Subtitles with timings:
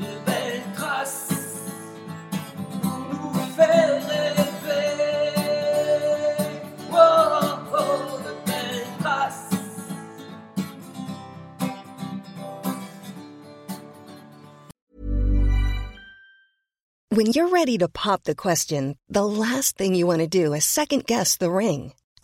[0.00, 1.32] de belles traces
[2.82, 4.96] pour nous faire rêver.
[6.92, 9.58] Oh, oh, de belles traces.
[17.10, 20.64] When you're ready to pop the question, the last thing you want to do is
[20.64, 21.92] second guess the ring.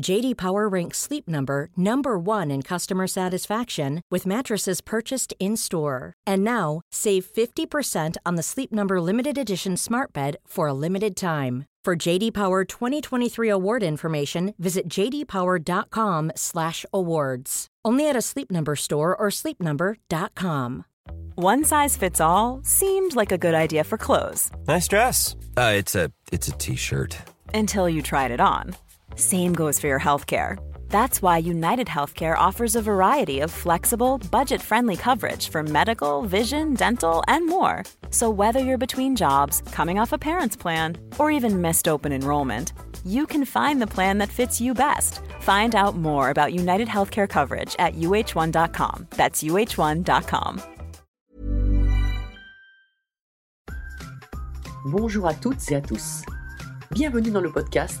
[0.00, 6.12] JD Power ranks Sleep Number number 1 in customer satisfaction with mattresses purchased in-store.
[6.26, 11.16] And now, save 50% on the Sleep Number limited edition Smart Bed for a limited
[11.16, 11.66] time.
[11.84, 17.66] For JD Power 2023 award information, visit jdpower.com/awards.
[17.84, 20.84] Only at a Sleep Number store or sleepnumber.com.
[21.36, 25.34] One size fits all seemed like a good idea for clothes Nice dress.
[25.56, 27.16] Uh, it's a it's a t-shirt.
[27.54, 28.74] until you tried it on.
[29.14, 30.56] Same goes for your healthcare.
[30.90, 36.74] That's why United Healthcare offers a variety of flexible, budget friendly coverage for medical, vision,
[36.74, 37.84] dental, and more.
[38.10, 42.72] So, whether you're between jobs, coming off a parent's plan, or even missed open enrollment,
[43.06, 45.20] you can find the plan that fits you best.
[45.40, 49.06] Find out more about United Healthcare coverage at uh1.com.
[49.16, 50.60] That's uh1.com.
[54.86, 56.22] Bonjour à toutes et à tous.
[56.90, 58.00] Bienvenue dans le podcast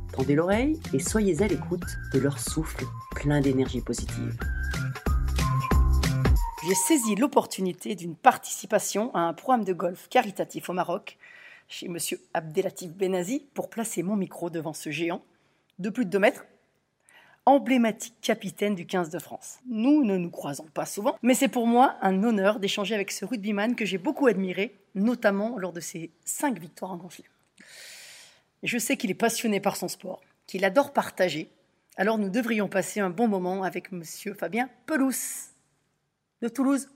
[0.11, 2.85] tendez l'oreille et soyez à l'écoute de leur souffle
[3.15, 4.37] plein d'énergie positive.
[6.67, 11.17] J'ai saisi l'opportunité d'une participation à un programme de golf caritatif au Maroc
[11.67, 11.97] chez M.
[12.33, 15.23] Abdelatif Benazi pour placer mon micro devant ce géant
[15.79, 16.45] de plus de 2 mètres,
[17.45, 19.59] emblématique capitaine du 15 de France.
[19.67, 23.25] Nous ne nous croisons pas souvent, mais c'est pour moi un honneur d'échanger avec ce
[23.25, 27.09] rugbyman que j'ai beaucoup admiré, notamment lors de ses 5 victoires en Grand.
[28.63, 31.51] Je sais qu'il est passionné par son sport, qu'il adore partager,
[31.97, 34.03] alors nous devrions passer un bon moment avec M.
[34.37, 35.13] Fabien Pelous
[36.41, 36.89] de Toulouse,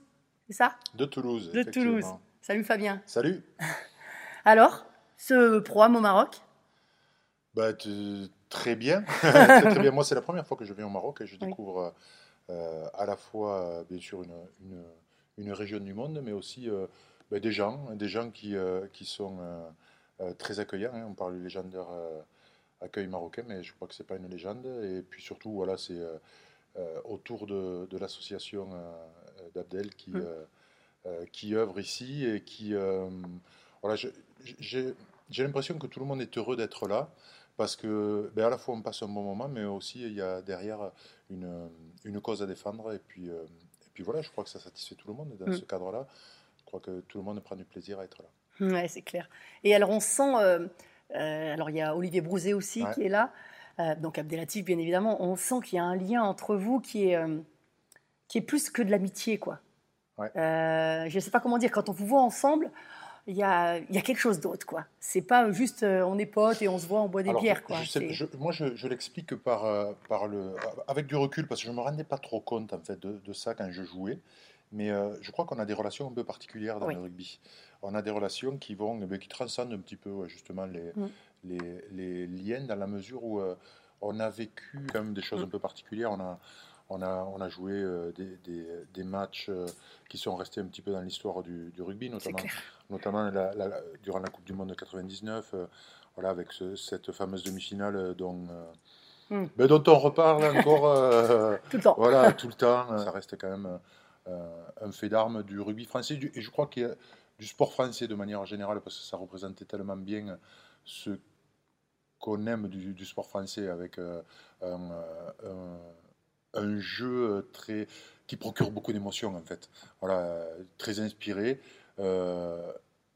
[0.48, 0.76] c'est ça?
[0.94, 1.50] De Toulouse.
[1.52, 1.62] De.
[1.62, 2.04] Toulouse.
[2.40, 3.02] Salut Fabien.
[3.06, 3.42] Salut.
[4.44, 6.40] Alors, ce programme au Maroc?
[7.54, 7.72] Bah,
[8.48, 9.02] très bien.
[9.20, 9.90] très, très bien.
[9.90, 11.46] Moi, c'est la première fois que je viens au Maroc et je Oui.
[11.48, 11.94] découvre
[12.50, 14.84] euh, à la fois, euh, bien sûr, une, une,
[15.38, 16.86] une région du monde, mais aussi euh,
[17.30, 19.38] bah, des gens, des gens qui, euh, qui sont
[20.38, 20.92] très accueillants.
[20.94, 21.06] hein.
[21.08, 22.20] On parle du légendaire euh,
[22.80, 24.66] accueil marocain, mais je crois que c'est pas une légende.
[24.66, 26.16] Et puis surtout, voilà, c'est euh,
[26.76, 28.92] euh, autour de, de l'association euh,
[29.54, 30.16] d'Abdel qui, Mm.
[30.22, 30.44] euh,
[31.06, 33.08] euh, qui œuvre ici et qui, euh,
[33.82, 33.96] voilà,
[34.60, 34.94] j'ai
[35.38, 37.08] l'impression que tout le monde est heureux d'être là
[37.56, 40.20] parce que ben, à la fois on passe un bon moment, mais aussi il y
[40.20, 40.90] a derrière
[41.30, 41.70] une,
[42.04, 42.92] une cause à défendre.
[42.92, 45.34] Et puis, euh, et puis voilà, je crois que ça satisfait tout le monde.
[45.38, 45.52] Dans Mm.
[45.52, 46.06] ce cadre-là,
[46.58, 48.28] je crois que tout le monde prend du plaisir à être là.
[48.60, 49.28] Ouais, c'est clair.
[49.64, 50.34] Et alors, on sent.
[50.36, 50.66] euh,
[51.14, 52.94] euh, alors, il y a Olivier Brouzet aussi Ouais.
[52.94, 53.30] qui est là.
[53.78, 55.22] euh, donc, Abdelatif, bien évidemment.
[55.22, 57.18] On sent qu'il y a un lien entre vous qui est,
[58.28, 59.58] qui est plus que de l'amitié, quoi.
[60.18, 60.30] Ouais.
[60.34, 61.70] Je ne sais pas comment dire.
[61.70, 62.70] Quand on vous voit ensemble,
[63.26, 64.84] il y y a quelque chose d'autre, quoi.
[65.00, 67.62] C'est pas juste on est potes et on se voit, on boit des Alors, bières,
[67.64, 67.76] quoi.
[67.82, 70.54] je sais- C'est- je- moi, je, je l'explique par, par le,
[70.88, 73.20] avec du recul, parce que je ne me rendais pas trop compte en fait, de,
[73.22, 74.18] de ça quand je jouais.
[74.72, 74.88] Mais
[75.20, 76.94] je crois qu'on a des relations un peu particulières dans Oui.
[76.94, 77.38] le rugby.
[77.82, 81.06] On a des relations qui vont, eh qui transcendent un petit peu justement les, Mm.
[81.44, 83.54] les, les liens dans la mesure où euh,
[84.00, 86.10] on a vécu quand même des choses un peu particulières.
[86.12, 86.38] On a,
[86.88, 89.66] on a, on a joué euh, des, des- des matchs euh,
[90.08, 92.38] qui sont restés un petit peu dans l'histoire du, du rugby, notamment
[92.90, 95.66] notamment la- la- la- durant la Coupe du Monde de 99, euh,
[96.14, 98.64] voilà, avec ce- cette fameuse demi-finale dont, euh,
[99.28, 99.48] Mm.
[99.56, 101.94] ben, dont on reparle encore euh, Tout le temps.
[101.98, 102.96] voilà, tout le temps.
[102.98, 103.78] Ça reste quand même
[104.82, 106.18] un fait d'armes du rugby français.
[106.34, 106.94] Et je crois qu'il y a
[107.38, 110.38] du sport français de manière générale, parce que ça représentait tellement bien
[110.84, 111.18] ce
[112.18, 114.22] qu'on aime du, sport français avec euh,
[114.62, 114.90] un,
[115.44, 115.76] euh,
[116.54, 117.86] un- jeu très,
[118.26, 119.68] qui procure beaucoup d'émotions en fait.
[120.00, 121.60] Voilà, euh, très inspiré.
[121.98, 122.72] Euh,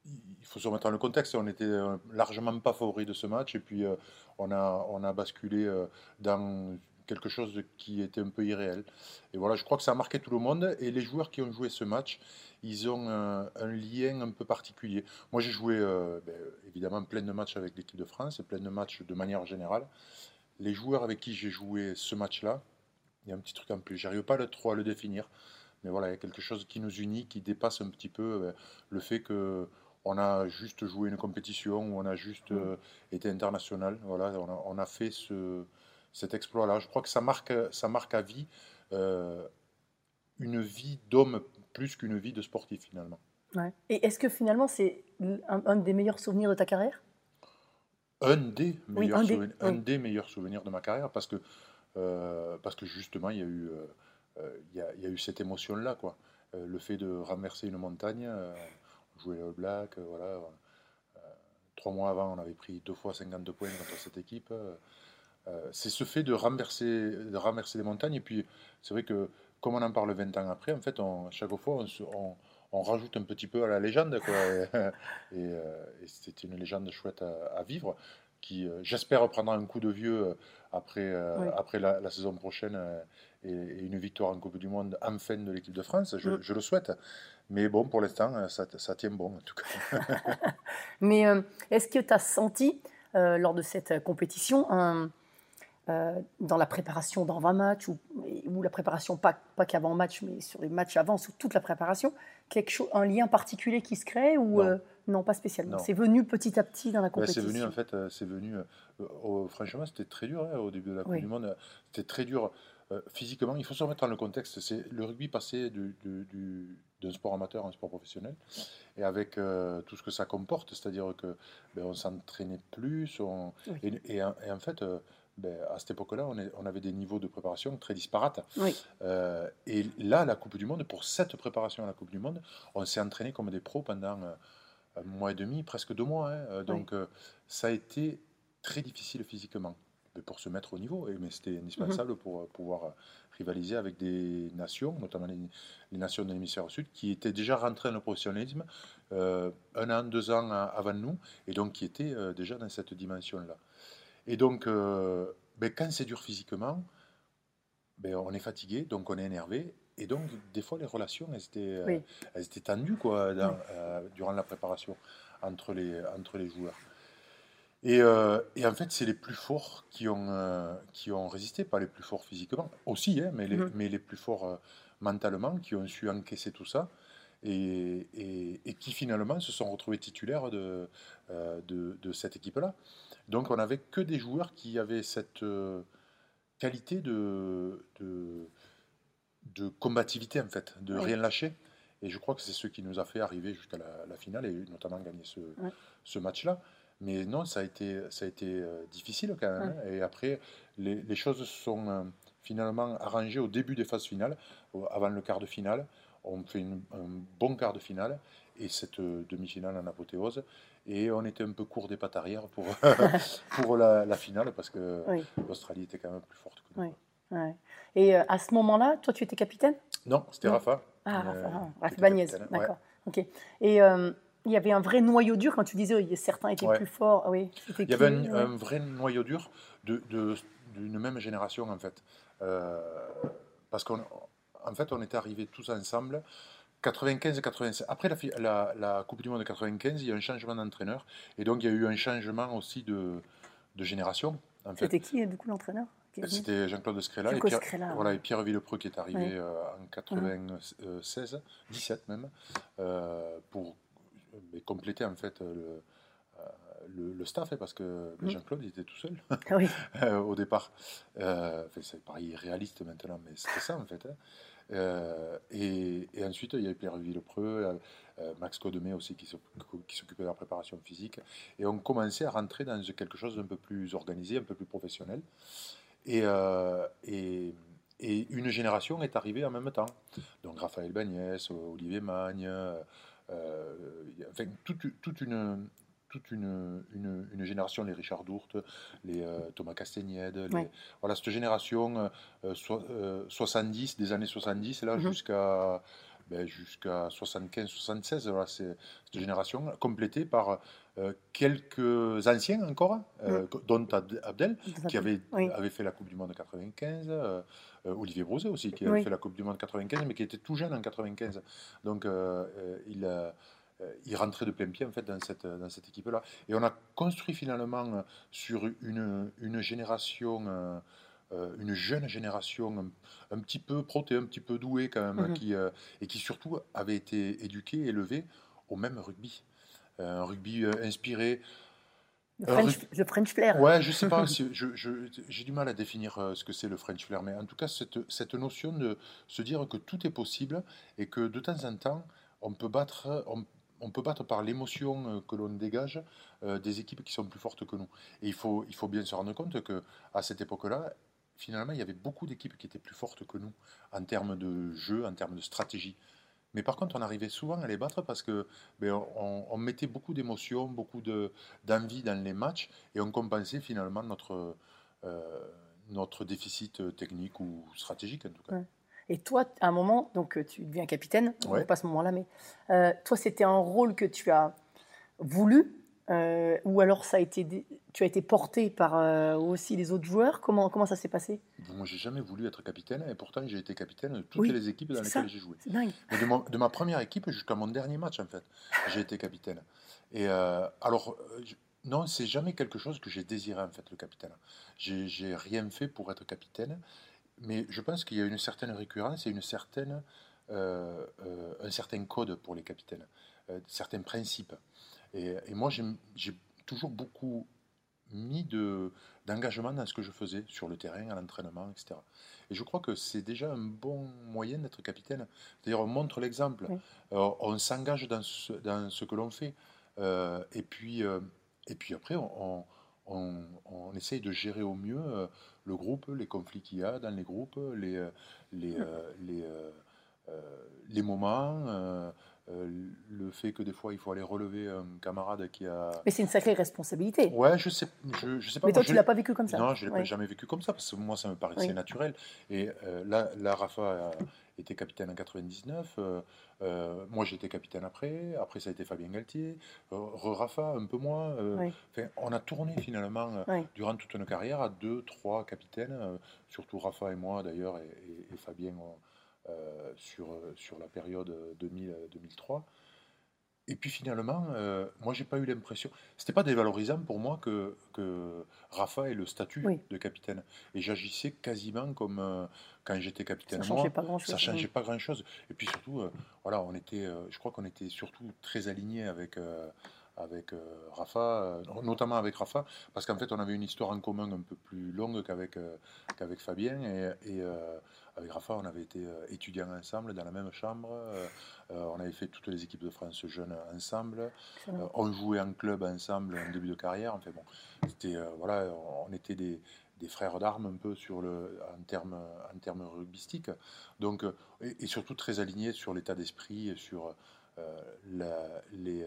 [0.06, 3.26] il faut se remettre dans le contexte, on était euh, largement pas favori de ce
[3.26, 3.96] match et puis euh,
[4.38, 5.86] on, a, on a basculé euh,
[6.18, 6.78] dans
[7.10, 8.84] quelque chose qui était un peu irréel.
[9.32, 11.40] Et voilà, je crois que ça a marqué tout le monde et les joueurs qui
[11.42, 12.20] ont joué ce match,
[12.62, 15.04] ils ont un, un lien un peu particulier.
[15.32, 16.34] Moi j'ai joué euh, ben,
[16.68, 19.84] évidemment plein de matchs avec l'équipe de France et plein de matchs de manière générale.
[20.58, 22.62] Les joueurs avec qui j'ai joué ce match-là,
[23.24, 24.84] il y a un petit truc en plus, j'arrive pas à le- trop à le
[24.84, 25.24] définir.
[25.82, 28.22] Mais voilà, il y a quelque chose qui nous unit, qui dépasse un petit peu
[28.22, 28.52] euh,
[28.90, 29.66] le fait que
[30.04, 32.76] on a juste joué une compétition, ou on a juste euh,
[33.12, 33.98] été international.
[34.04, 35.64] Voilà, on a, on a fait ce,
[36.12, 36.78] cet exploit-là.
[36.78, 38.46] Je crois que ça marque, ça marque à vie
[38.92, 39.46] euh,
[40.38, 41.42] une vie d'homme
[41.74, 43.20] plus qu'une vie de sportif finalement.
[43.54, 43.72] Ouais.
[43.88, 47.02] Et est-ce que finalement c'est un, un des meilleurs souvenirs de ta carrière?
[48.22, 49.80] Un des meilleurs, un des, souvenirs, un oui.
[49.80, 51.40] des meilleurs souvenirs de ma carrière parce que,
[51.96, 53.70] euh, parce que justement il y a eu,
[54.38, 55.94] euh, il y a, il y a eu cette émotion-là.
[55.94, 56.16] quoi.
[56.52, 60.40] Le fait de renverser une montagne, on jouait le Black, voilà.
[61.76, 64.52] trois mois avant, on avait pris deux fois 52 points contre cette équipe.
[65.50, 68.14] Euh, c'est ce fait de renverser, de renverser montagnes.
[68.14, 68.46] Et puis,
[68.82, 69.28] c'est vrai que,
[69.60, 72.36] comme on en parle 20 ans après, en fait, on, chaque fois, on, se- on-
[72.72, 74.18] on rajoute un petit peu à la légende.
[74.20, 74.34] Quoi.
[74.34, 74.62] Et,
[75.32, 77.96] et, euh, et c'était une légende chouette à, à vivre,
[78.40, 80.36] qui, euh, j'espère, prendra un coup de vieux
[80.72, 81.48] après, Oui.
[81.56, 82.78] après la, la saison prochaine
[83.42, 86.16] et, et une victoire en Coupe du Monde enfin de l'équipe de France.
[86.16, 86.38] Je, Mm.
[86.42, 86.92] je le souhaite.
[87.50, 89.98] Mais bon, pour l'instant, ça, ça tient bon, en tout cas.
[91.00, 91.24] Mais
[91.70, 92.80] est-ce que tu as senti,
[93.16, 95.10] euh, lors de cette compétition, un-
[95.86, 97.98] dans la préparation d'avant match, ou,
[98.46, 101.60] ou la préparation, pas, pas qu'avant match, mais sur les matchs avant, sur toute la
[101.60, 102.12] préparation,
[102.48, 104.68] quelque chose, un lien particulier qui se crée ou Non.
[104.68, 104.76] euh,
[105.08, 105.78] non, pas spécialement?
[105.78, 107.42] C'est venu petit à petit dans la compétition.
[107.42, 108.54] c'est venu en fait, euh, c'est venu.
[108.56, 108.62] euh,
[109.00, 111.20] euh, franchement, c'était très dur hein, au début de la Coupe Oui.
[111.20, 111.46] du Monde.
[111.46, 111.54] euh,
[111.90, 112.52] C'était très dur
[112.92, 113.56] euh, physiquement.
[113.56, 114.60] Il faut se remettre dans le contexte.
[114.60, 118.34] C'est le rugby passé du, du- du- d'un sport amateur à un sport professionnel,
[118.98, 121.36] et avec euh, tout ce que ça comporte, c'est-à-dire que
[121.74, 123.78] ben, on s'entraînait plus, on- Oui.
[124.04, 124.82] et, et en, et en fait.
[124.82, 124.98] euh,
[125.40, 126.26] ben, à cette époque-là,
[126.58, 128.40] on, avait des niveaux de préparation très disparates.
[128.56, 128.76] Oui.
[129.02, 132.40] Euh, et là, la Coupe du Monde, pour cette préparation à la Coupe du Monde,
[132.74, 134.32] on s'est entraîné comme des pros pendant euh,
[134.96, 136.30] un mois et demi, presque deux mois.
[136.30, 136.46] hein.
[136.50, 136.94] Euh, Donc,
[137.46, 138.20] ça a été
[138.62, 139.74] très difficile physiquement
[140.26, 141.08] pour se mettre au niveau.
[141.08, 142.94] Et, mais c'était indispensable pour euh, pouvoir
[143.38, 145.38] rivaliser avec des nations, notamment les,
[145.92, 148.64] les nations de l'hémisphère sud, qui étaient déjà rentrées dans le professionnalisme
[149.12, 151.16] euh, un an, deux ans avant nous,
[151.46, 153.56] et donc qui étaient euh, déjà dans cette dimension-là.
[154.26, 156.82] Et donc, euh, ben, quand c'est dur physiquement,
[157.98, 159.74] ben, on est fatigué, donc on est énervé.
[159.98, 160.22] Et donc,
[160.54, 162.00] des fois, les relations, elles étaient, euh, Oui.
[162.34, 164.96] elles étaient tendues quoi, dans- euh, durant la préparation
[165.42, 166.78] entre les, entre les joueurs.
[167.82, 171.64] Et, euh, et en fait, c'est les plus forts qui ont, euh, qui ont résisté,
[171.64, 173.70] pas les plus forts physiquement, aussi, hein, mais, les, Mhm.
[173.74, 174.56] mais les plus forts euh,
[175.00, 176.90] mentalement, qui ont su encaisser tout ça,
[177.42, 180.88] et, et- et qui finalement se sont retrouvés titulaires de,
[181.30, 182.74] de, de cette équipe-là.
[183.30, 185.82] Donc on n'avait que des joueurs qui avaient cette euh,
[186.58, 188.46] qualité de, de,
[189.54, 191.04] de combativité, en fait, de Oui.
[191.06, 191.54] rien lâcher.
[192.02, 194.46] Et je crois que c'est ce qui nous a fait arriver jusqu'à la, la finale
[194.46, 195.40] et notamment gagner ce,
[196.04, 196.60] ce match-là.
[197.02, 199.74] Mais non, ça a été, ça a été euh, difficile quand même.
[199.78, 199.88] hein.
[199.88, 200.40] Et après,
[200.78, 202.02] les, les choses se sont euh,
[202.42, 204.36] finalement arrangées au début des phases finales,
[204.90, 205.86] avant le quart de finale.
[206.24, 207.06] On fait une- un
[207.38, 208.18] bon quart de finale
[208.58, 210.42] et cette demi-finale en apothéose.
[210.90, 212.64] Et on était un peu court des pattes arrière pour,
[213.62, 215.24] pour la, la finale parce que Oui.
[215.48, 216.82] l'Australie était quand même plus forte que nous.
[216.86, 216.90] Oui.
[217.30, 217.54] Ouais.
[217.94, 219.74] Et euh, à ce moment-là, toi, tu étais capitaine?
[220.06, 220.48] Non, c'était.
[220.48, 220.82] Rafa.
[221.04, 222.38] Ah, Euh, Rafa, qui Rafa Bagnez, ouais.
[222.50, 222.78] d'accord.
[223.06, 223.18] Ok.
[223.60, 224.10] Et euh,
[224.44, 226.76] il y avait un vrai noyau dur quand tu disais oui, certains étaient Ouais.
[226.76, 227.24] plus forts.
[227.28, 228.40] Oui, Il y avait un, ouais.
[228.40, 229.50] un vrai noyau dur
[229.84, 230.34] de- de-
[230.74, 232.02] d'une même génération en fait.
[232.42, 232.80] Euh,
[233.70, 234.00] parce qu'en
[234.64, 236.22] en fait, on était arrivés tous ensemble.
[236.82, 237.84] 95 et 96.
[237.88, 240.54] Après la, la- la Coupe du Monde de 95, il y a eu un changement
[240.54, 241.04] d'entraîneur.
[241.38, 243.20] Et donc, il y a eu un changement aussi de,
[243.76, 244.38] de génération.
[244.64, 244.86] En fait.
[244.86, 245.86] C'était qui, du coup, l'entraîneur
[246.28, 249.86] C'était Jean-Claude Scrella et Pierre, Scrella, voilà, et Pierre Villepreux qui est arrivé euh, en
[249.90, 252.28] 96, 17 même,
[252.78, 253.76] euh, pour
[254.34, 255.82] euh, compléter en fait le,
[256.96, 258.28] le, le staff, hein, parce que ben.
[258.30, 259.68] Jean-Claude il était tout seul Ah oui,
[260.02, 260.72] au départ.
[261.18, 264.04] Euh, enfin, c'est pareil réaliste maintenant, mais c'était ça en fait.
[264.06, 264.14] hein.
[264.72, 267.74] Euh, et, ensuite, il y avait Pierre Villepreux, euh,
[268.20, 269.40] euh, Max Codemé aussi qui s'oc-
[269.86, 271.20] qui s'occupait de la préparation physique.
[271.58, 274.66] Et on commençait à rentrer dans quelque chose d'un peu plus organisé, un peu plus
[274.66, 275.20] professionnel.
[276.06, 276.24] Et,
[278.02, 279.86] une génération est arrivée en même temps.
[280.42, 282.50] Donc Raphaël Bagnès, Olivier Magne,
[283.28, 285.68] enfin, toute une
[286.10, 288.56] toute une, une, une génération, les Richard Dourte,
[289.04, 290.70] les euh, Thomas Castagnède, les- Ouais.
[291.00, 292.10] voilà, cette génération
[292.44, 295.00] euh, so- euh, 70, des années 70, là, Mhm.
[295.10, 295.82] jusqu'à
[296.28, 300.60] ben, jusqu'à 75-76, voilà, c'est cette génération complétée par
[300.98, 304.56] euh, quelques anciens encore, euh, dont Abd- Abdel,
[304.88, 305.48] qui avait, Oui.
[305.50, 307.42] avait fait la Coupe du Monde 95, euh,
[307.86, 309.02] euh, Olivier Brosé aussi, qui avait Oui.
[309.04, 311.42] fait la Coupe du Monde 95, mais qui était tout jeune en 95.
[311.84, 313.30] Donc euh, euh, il, a- euh,
[314.06, 316.22] il rentrait de plein pied en fait dans cette, dans cette équipe-là.
[316.48, 320.78] Et on a construit finalement euh, sur une, une génération, euh,
[321.32, 325.28] euh, une jeune génération un, un petit peu protée, un petit peu douée quand même,
[325.28, 325.34] Mhm.
[325.34, 325.70] qui, euh,
[326.00, 328.24] et qui surtout avait été éduquée, élevée
[328.68, 329.42] au même rugby.
[330.00, 331.40] Euh, un rugby euh, inspiré,
[332.38, 333.60] Le French, le French flair.
[333.60, 337.04] Ouais, je sais pas, j'ai du mal à définir euh, ce que c'est le French
[337.04, 338.96] flair, mais en tout cas, cette, cette notion de
[339.28, 340.62] se dire que tout est possible
[340.96, 342.06] et que de temps en temps,
[342.40, 343.44] on peut battre, on,
[343.80, 346.02] on peut battre par l'émotion euh, que l'on dégage
[346.42, 347.88] euh, des équipes qui sont plus fortes que nous.
[348.22, 349.82] Et il faut, il faut bien se rendre compte que
[350.14, 350.92] à cette époque-là,
[351.36, 353.52] finalement, il y avait beaucoup d'équipes qui étaient plus fortes que nous
[353.92, 355.96] en termes de jeu, en termes de stratégie.
[356.52, 358.46] Mais par contre, on arrivait souvent à les battre parce que
[358.80, 361.32] ben, on, mettait beaucoup d'émotions, beaucoup de-
[361.64, 364.56] d'envie dans les matchs et on compensait finalement notre,
[365.04, 365.48] euh,
[365.90, 368.56] notre déficit technique ou stratégique en tout cas.
[369.10, 371.64] Et toi, à un moment, donc euh, tu deviens capitaine, Ouais.
[371.64, 372.24] pas à ce moment-là, mais
[372.70, 374.54] euh, toi, c'était un rôle que tu as
[375.18, 375.74] voulu,
[376.10, 380.04] euh, ou alors ça a été, tu as été porté par euh, aussi les autres
[380.04, 380.40] joueurs?
[380.40, 381.40] Comment, comment ça s'est passé?
[381.58, 384.52] Bon, Moi, j'ai jamais voulu être capitaine et pourtant j'ai été capitaine de toutes Oui,
[384.52, 385.56] les équipes dans lesquelles j'ai joué.
[385.66, 385.90] Dingue.
[386.20, 388.44] De, mon- de ma première équipe jusqu'à mon dernier match, en fait,
[388.88, 389.60] j'ai été capitaine.
[390.12, 394.32] Et alors, je- non, c'est jamais quelque chose que j'ai désiré, en fait, le capitaine.
[394.78, 396.78] J'ai rien fait pour être capitaine,
[397.40, 400.02] mais je pense qu'il y a une certaine récurrence et une certaine,
[400.50, 403.06] euh, euh, un certain code pour les capitaines,
[403.50, 404.54] euh, certains principes.
[405.14, 406.34] Et, et moi, j'ai
[406.66, 407.46] toujours beaucoup
[408.12, 408.92] mis de-
[409.26, 411.94] d'engagement dans ce que je faisais sur le terrain, à l'entraînement, etc.
[412.50, 415.26] Et je crois que c'est déjà un bon moyen d'être capitaine.
[415.62, 416.78] C'est-à-dire, on montre l'exemple, Oui.
[417.12, 419.54] On s'engage dans ce, dans ce que l'on fait.
[419.98, 421.20] Euh, et, puis, euh,
[421.68, 422.64] et puis après, on,
[423.06, 425.28] on, on essaye de gérer au mieux
[425.64, 428.10] le groupe, les conflits qu'il y a dans les groupes, les, euh,
[428.52, 429.70] les, euh, les, euh,
[430.88, 432.12] les moments,
[433.10, 435.90] le fait que des fois il faut aller relever un camarade qui a.
[436.04, 437.26] Mais c'est une sacrée responsabilité.
[437.28, 437.86] Ouais, je sais,
[438.22, 438.66] je, je sais pas.
[438.66, 439.58] mais moi, toi, je tu l'as pas vécu comme ça.
[439.58, 440.04] non, je ne l'ai Ouais.
[440.04, 441.74] jamais vécu comme ça, parce que moi, ça me paraissait Oui.
[441.74, 442.14] naturel.
[442.50, 444.10] Et euh, là, là, Rafa a
[444.58, 445.94] été capitaine en 99.
[445.98, 446.20] euh,
[446.62, 448.34] euh, moi, j'étais capitaine après.
[448.40, 449.56] Après, ça a été Fabien Galtier.
[449.92, 451.30] euh, Re-Rafa, un peu moins.
[451.30, 451.56] euh,
[451.96, 452.02] Oui.
[452.18, 453.66] on a tourné finalement euh, Oui.
[453.74, 456.16] durant toute une carrière à deux, trois capitaines, euh,
[456.48, 458.92] surtout Rafa et moi d'ailleurs, et, et- et Fabien euh,
[459.96, 462.62] sur, euh, sur la période 2000-2003.
[463.68, 465.90] Et puis finalement, euh, moi, j'ai pas eu l'impression.
[466.16, 469.78] C'était pas dévalorisant pour moi que, que Rafa ait le statut Oui.
[469.90, 470.42] de capitaine.
[470.74, 472.46] Et j'agissais quasiment comme euh,
[472.82, 473.62] quand j'étais capitaine.
[473.62, 473.76] Ça moi.
[473.78, 474.30] changeait pas grand-chose.
[474.30, 474.70] Ça changeait oui.
[474.72, 475.24] pas grand chose.
[475.50, 476.10] Et puis surtout, euh,
[476.42, 479.68] voilà, on était, euh, je crois qu'on était surtout très alignés avec, euh,
[480.22, 480.58] avec euh,
[480.92, 484.40] Rafa, euh, notamment avec Rafa, parce qu'en fait, on avait une histoire en commun un
[484.40, 485.76] peu plus longue qu'avec euh,
[486.16, 486.80] qu'avec Fabien.
[486.82, 487.78] Et, et, euh,
[488.16, 490.90] avec Rafa, on avait été euh, étudiants ensemble dans la même chambre.
[490.92, 491.26] euh,
[491.70, 494.30] euh, on avait fait toutes les équipes de France jeunes ensemble.
[494.68, 497.14] Euh, on jouait en club ensemble en début de carrière.
[497.14, 497.44] Enfin bon,
[497.88, 498.66] c'était euh, voilà,
[499.08, 499.60] on était des,
[499.98, 502.18] des frères d'armes un peu sur le en termes
[502.54, 503.50] en termes rugbystiques.
[504.00, 504.24] Donc
[504.60, 507.14] et, et surtout très alignés sur l'état d'esprit et sur
[507.58, 509.06] euh, la- les,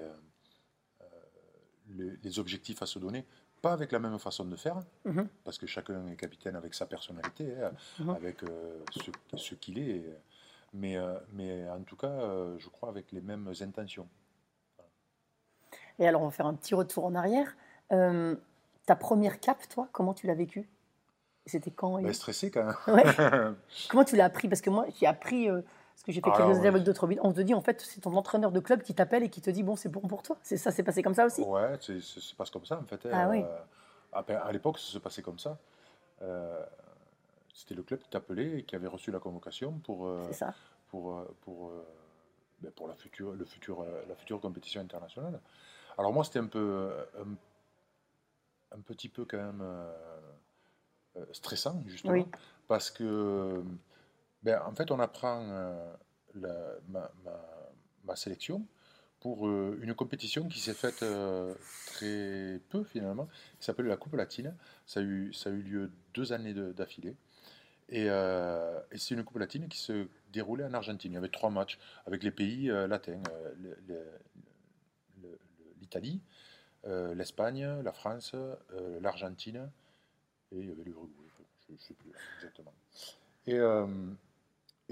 [1.97, 3.25] les les objectifs à se donner.
[3.62, 5.27] Pas avec la même façon de faire, Mhm.
[5.45, 8.09] parce que chacun est capitaine avec sa personnalité, hein, Mhm.
[8.09, 10.03] avec euh, ce, ce qu'il est.
[10.73, 14.07] mais, euh, mais en tout cas, euh, je crois avec les mêmes intentions.
[16.00, 17.55] Et alors, on va faire un petit retour en arrière.
[17.89, 20.67] Ta première cape, toi, comment tu l'as vécue?
[21.45, 22.75] C'était quand Ben, stressé quand même.
[22.88, 23.03] Ouais.
[23.89, 24.47] Comment tu l'as appris?
[24.47, 25.47] Parce que moi, j'ai appris,
[25.93, 27.81] parce que j'ai fait Alors, quelques années avec d'autres villes, on te dit en fait,
[27.81, 30.23] c'est ton entraîneur de club qui t'appelle et qui te dit bon, c'est bon pour
[30.23, 30.38] toi.
[30.43, 32.79] C'est ça, c'est passé comme ça aussi Ouais, c'est- c'est- ça se passe comme ça
[32.79, 33.05] en fait.
[33.05, 33.12] hein.
[33.13, 33.41] Ah oui.
[33.43, 33.59] Euh,
[34.12, 35.57] à, à l'époque, ça se passait comme ça.
[36.21, 36.63] Euh,
[37.55, 40.55] C'était le club qui t'appelait et qui avait reçu la convocation pour, euh, C'est ça.
[40.89, 41.71] pour, pour,
[42.62, 45.39] ben, pour la, future, le futur, la future compétition internationale.
[46.00, 49.63] Alors moi, c'était un peu un, un petit peu quand même
[51.31, 52.25] stressant, justement, Oui.
[52.67, 53.63] parce que
[54.43, 55.41] ben, en fait, on apprend
[56.43, 56.79] euh,
[58.03, 58.65] ma, sélection
[59.19, 61.55] pour euh, une compétition qui s'est faite euh,
[61.88, 63.27] très peu finalement,
[63.59, 64.55] qui s'appelle la Coupe latine.
[64.85, 67.15] Ça a eu, lieu deux années d'affilée.
[67.89, 68.07] Et,
[68.97, 71.12] c'est une Coupe latine qui se déroulait en Argentine.
[71.12, 73.21] Il y avait trois matchs avec les pays latins
[75.79, 76.21] l'Italie,
[76.85, 78.35] l'Espagne, la France,
[79.01, 79.69] l'Argentine
[80.51, 81.13] et il y avait l'Uruguay.
[81.67, 82.73] Je ne sais plus exactement.
[83.47, 83.59] Et,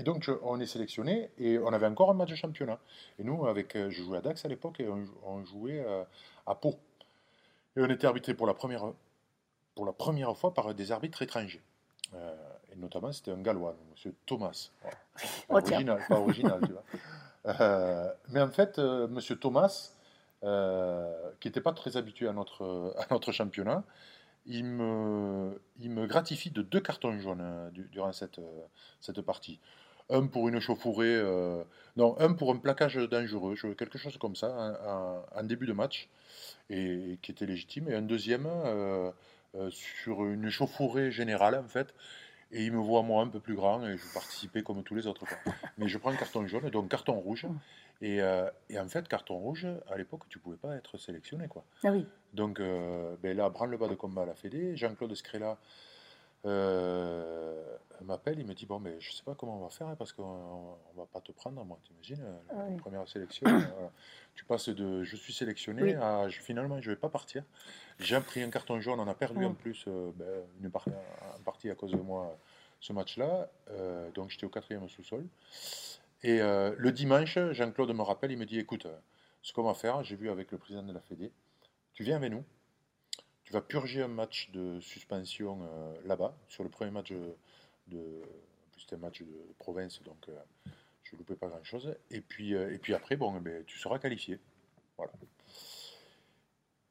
[0.02, 2.80] et donc, je- on est sélectionné et on avait encore un match de championnat.
[3.20, 5.84] Et nous, avec, euh, je jouais à Dax à l'époque et on, jou- on jouait
[5.86, 6.04] euh,
[6.48, 6.76] à Pau.
[7.76, 8.94] Et on était arbitré pour la première,
[9.76, 11.62] pour la première fois par des arbitres étrangers.
[12.16, 12.36] Euh,
[12.74, 14.14] et notamment, c'était un Gallois, M.
[14.26, 14.72] Thomas.
[14.82, 14.90] Pas,
[15.50, 15.76] Oh, tiens.
[15.76, 16.84] original, pas original, tu vois.
[17.62, 19.20] Euh, mais en fait, euh, M.
[19.38, 19.92] Thomas,
[20.44, 23.84] euh, qui n'était pas très habitué à notre, à notre championnat,
[24.48, 28.62] il me, il me gratifie de deux cartons jaunes euh, du- durant cette, euh,
[29.00, 29.60] cette partie.
[30.12, 31.64] Un pour une chauffourée, euh,
[31.96, 36.10] non, un pour un plaquage dangereux, quelque chose comme ça, en, début de match,
[36.70, 39.12] et, qui était légitime, et un deuxième euh,
[39.56, 41.94] euh, sur une chauffourée générale, en fait,
[42.52, 45.08] et il me voit moi un peu plus grand, et je participais comme tous les
[45.08, 45.26] autres.
[45.26, 45.54] quoi.
[45.78, 47.48] Mais je prends un carton jaune, donc carton rouge,
[48.02, 51.64] et, euh, et en fait, carton rouge, à l'époque, tu pouvais pas être sélectionné, quoi.
[51.86, 52.06] Ah oui.
[52.34, 54.76] Donc ben là, branle-bas de combat à la Fédé.
[54.76, 55.58] Jean-Claude Scrella
[56.46, 57.64] euh,
[58.02, 60.12] m'appelle, il me dit Bon, mais je sais pas comment on va faire hein, parce
[60.14, 62.78] qu'on on va pas te prendre, moi, t'imagines euh, La Ah oui.
[62.78, 63.92] première sélection, euh, voilà.
[64.36, 65.94] tu passes de je suis sélectionné Oui.
[65.94, 67.44] à je- finalement je vais pas partir.
[68.00, 70.86] J'ai pris un carton jaune, on a perdu en plus euh, ben, une par-
[71.46, 72.38] partie à cause de moi
[72.80, 73.50] ce match-là.
[73.70, 75.26] Euh, donc j'étais au quatrième sous-sol.
[76.24, 78.86] Et le dimanche, Jean-Claude me rappelle, il me dit Écoute,
[79.42, 81.32] ce qu'on va faire, j'ai vu avec le président de la Fédé,
[81.94, 82.44] tu viens avec nous,
[83.52, 87.36] tu vas purger un match de suspension euh, là-bas, sur le premier match de.
[87.94, 90.40] en plus, c'était un match de province, donc euh,
[91.04, 91.94] je ne loupais pas grand-chose.
[92.12, 94.40] Et puis, euh, et puis après, bon, eh ben, tu seras qualifié.
[94.96, 95.12] Voilà.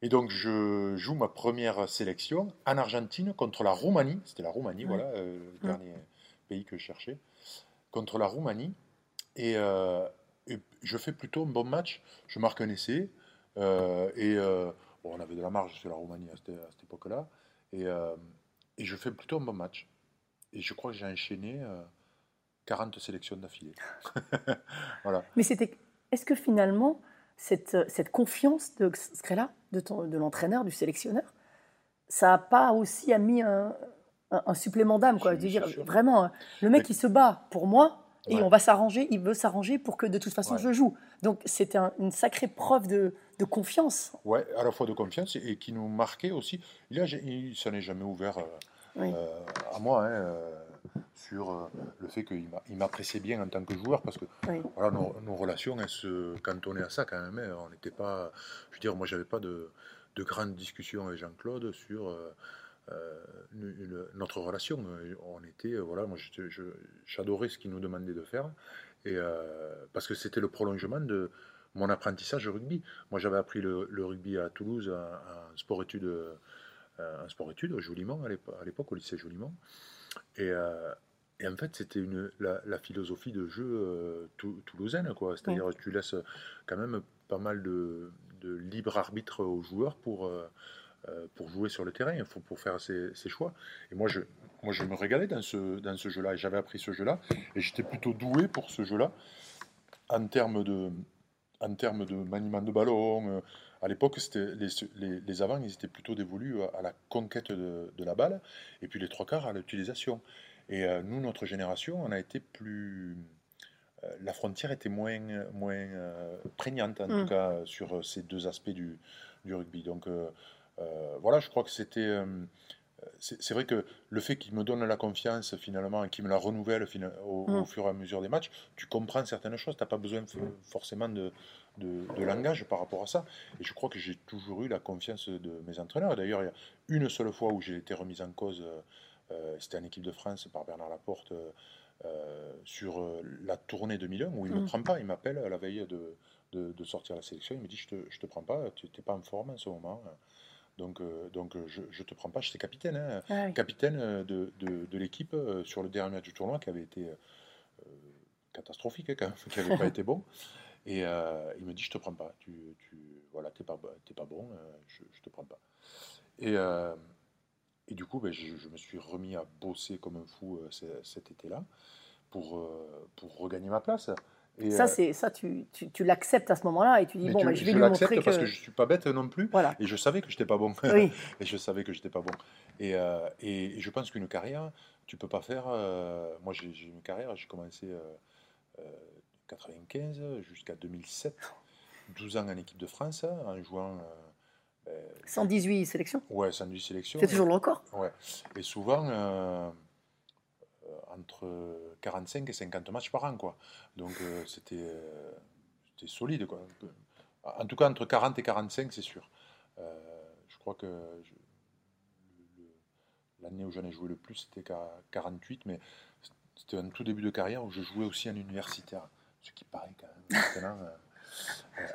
[0.02, 4.20] Et donc, je joue ma première sélection en Argentine contre la Roumanie.
[4.26, 5.94] C'était la Roumanie, voilà, le dernier
[6.48, 7.16] pays que je cherchais.
[7.90, 8.74] Contre la Roumanie.
[9.36, 12.02] Et, et je fais plutôt un bon match.
[12.28, 13.10] Je marque un essai.
[13.56, 14.38] et
[15.02, 17.28] bon, on avait de la marge sur la Roumanie à cette, à cette époque-là.
[17.72, 18.14] Et, euh,
[18.78, 19.88] et je fais plutôt un bon match.
[20.52, 21.82] Et je crois que j'ai enchaîné euh,
[22.66, 23.74] 40 sélections d'affilée.
[25.04, 25.24] voilà.
[25.36, 25.78] Mais c'était.
[26.12, 27.00] Est-ce que finalement,
[27.36, 31.32] cette, cette confiance de Scrella, de, ton- de l'entraîneur, du sélectionneur,
[32.08, 33.76] ça n'a pas aussi mis un,
[34.32, 35.36] un- un supplément d'âme, quoi?
[35.36, 35.84] Dire, sûr.
[35.84, 36.32] vraiment, hein,
[36.62, 38.42] le mec, Mais- il se bat pour moi et Ouais.
[38.42, 40.60] on va s'arranger, il veut s'arranger pour que de toute façon Ouais.
[40.60, 40.96] je joue.
[41.22, 44.12] Donc c'était un- une sacrée preuve de, de confiance.
[44.24, 46.60] Ouais, à la fois de confiance et, et qui nous marquait aussi.
[46.90, 48.42] Il a, il s'en est jamais ouvert euh,
[48.96, 49.12] Oui.
[49.14, 49.26] euh,
[49.74, 50.50] à moi hein, euh,
[51.14, 54.60] sur le fait qu'il m'a- il m'appréciait bien en tant que joueur parce que Oui.
[54.76, 57.38] voilà, nos, nos relations elles se cantonnaient à ça quand même.
[57.38, 57.56] hein.
[57.66, 58.30] On n'était pas,
[58.70, 59.70] je veux dire, moi j'avais pas de,
[60.16, 62.08] de grandes discussions avec Jean-Claude sur
[63.52, 64.84] une- une- notre relation.
[65.24, 66.18] On était, euh, voilà, moi
[67.06, 68.50] j'adorais ce qu'il nous demandait de faire
[69.04, 71.30] et euh, parce que c'était le prolongement de
[71.74, 72.82] mon apprentissage au rugby.
[73.10, 76.34] Moi, j'avais appris le, le rugby à Toulouse en, sport-études, euh,
[77.24, 79.54] en sport-études, au Jolimont, à l'épo- à l'époque, au lycée Jolimont.
[80.36, 80.92] Et, euh,
[81.38, 85.36] et en fait, c'était une, la, la philosophie de jeu euh, tou- toulousaine, quoi.
[85.36, 86.16] C'est-à-dire que tu laisses
[86.66, 90.48] quand même pas mal de, de libre arbitre aux joueurs pour, euh, euh,
[91.34, 93.52] pour jouer sur le terrain, pour faire ses, ses choix.
[93.90, 94.20] Et moi, je,
[94.62, 96.34] moi, je me régalais dans ce, dans ce jeu-là.
[96.34, 97.18] Et j'avais appris ce jeu-là.
[97.56, 99.12] Et j'étais plutôt doué pour ce jeu-là
[100.08, 100.90] en termes de,
[101.60, 103.28] en termes de maniement de ballon.
[103.28, 103.40] euh,
[103.82, 108.04] à l'époque, les, les, les avants, ils étaient plutôt dévolus à la conquête de, de
[108.04, 108.40] la balle,
[108.82, 110.20] et puis les trois quarts à l'utilisation.
[110.68, 113.16] Et euh, nous, notre génération, on a été plus.
[114.04, 115.18] euh, la frontière était moins,
[115.54, 117.22] moins euh, prégnante, en Mm.
[117.22, 118.98] tout cas, sur euh, ces deux aspects du,
[119.46, 119.82] du rugby.
[119.82, 120.30] Donc, euh, euh,
[121.20, 122.00] voilà, je crois que c'était.
[122.00, 122.26] euh,
[123.18, 126.36] c'est vrai que le fait qu'il me donne la confiance finalement et qu'il me la
[126.36, 126.86] renouvelle
[127.24, 127.64] au, au Mm.
[127.64, 129.74] fur et à mesure des matchs, tu comprends certaines choses.
[129.76, 130.22] Tu n'as pas besoin
[130.64, 131.32] forcément de,
[131.78, 133.24] de, de langage par rapport à ça.
[133.58, 136.14] Et je crois que j'ai toujours eu la confiance de mes entraîneurs.
[136.14, 136.52] D'ailleurs, il y a
[136.88, 138.80] une seule fois où j'ai été remise en cause, euh,
[139.32, 141.50] euh, c'était en équipe de France par Bernard Laporte euh,
[142.04, 144.66] euh, sur euh, la tournée 2001 où il ne me Mm.
[144.66, 144.98] prend pas.
[145.00, 146.16] Il m'appelle à la veille de,
[146.52, 147.54] de, de sortir la sélection.
[147.54, 149.50] Il me dit Je ne te, je te prends pas, tu n'es pas en forme
[149.50, 150.02] en ce moment.
[150.78, 152.40] Donc, euh, donc euh, je ne te prends pas.
[152.40, 152.96] J'étais capitaine.
[152.96, 153.54] hein Ah oui.
[153.54, 157.06] capitaine euh, de, de, de l'équipe sur le dernier match du tournoi qui avait été
[157.06, 157.14] euh,
[158.52, 160.22] catastrophique, hein, qui n'avait pas été bon.
[160.86, 162.96] Et euh, il me dit, je te prends pas, tu, tu
[163.32, 164.48] voilà, t'es pas, t'es pas bon,
[164.88, 165.58] je, je te prends pas.
[166.38, 166.54] Et,
[167.88, 171.02] et du coup, ben, je, je me suis remis à bosser comme un fou ce-
[171.02, 171.64] cet été-là
[172.30, 172.66] pour,
[173.16, 174.08] pour regagner ma place.
[174.58, 177.26] Et, Ça, euh, c'est ça, tu, tu, tu l'acceptes à ce moment-là et tu dis
[177.26, 178.20] mais bon, tu- bah, je vais lui montrer que.
[178.20, 179.48] parce que je suis pas bête non plus.
[179.52, 179.74] Voilà.
[179.80, 180.72] Et je savais que j'étais pas bon.
[180.84, 181.10] Oui.
[181.40, 182.32] et je savais que j'étais pas bon.
[182.78, 184.70] Et, euh, et, et je pense qu'une carrière,
[185.06, 185.64] tu peux pas faire.
[185.68, 187.98] euh, moi, j'ai une carrière, j'ai commencé euh,
[188.80, 188.82] euh,
[189.48, 191.34] 95 jusqu'à 2007,
[192.18, 193.96] 12 ans en équipe de France, en jouant.
[193.96, 194.00] euh,
[194.86, 194.92] ben,
[195.26, 196.22] 118 sélections.
[196.30, 197.20] ouais, 110 sélections.
[197.20, 197.82] C'est toujours le record.
[197.92, 198.10] Ouais.
[198.56, 199.70] Et souvent, euh, euh,
[201.18, 203.56] entre 45 et 50 matchs par an, quoi.
[203.96, 205.32] Donc, euh, c'était euh,
[205.96, 206.66] c'était solide, quoi.
[207.44, 209.28] En tout cas, entre 40 et 45, c'est sûr.
[209.78, 209.82] Euh,
[210.48, 210.86] je crois que
[213.40, 215.80] l'année où j'en ai joué le plus, c'était qu'à 48, mais
[216.54, 219.08] c'était un tout début de carrière où je jouais aussi en universitaire.
[219.42, 219.88] Ce qui paraît
[220.28, 220.90] quand même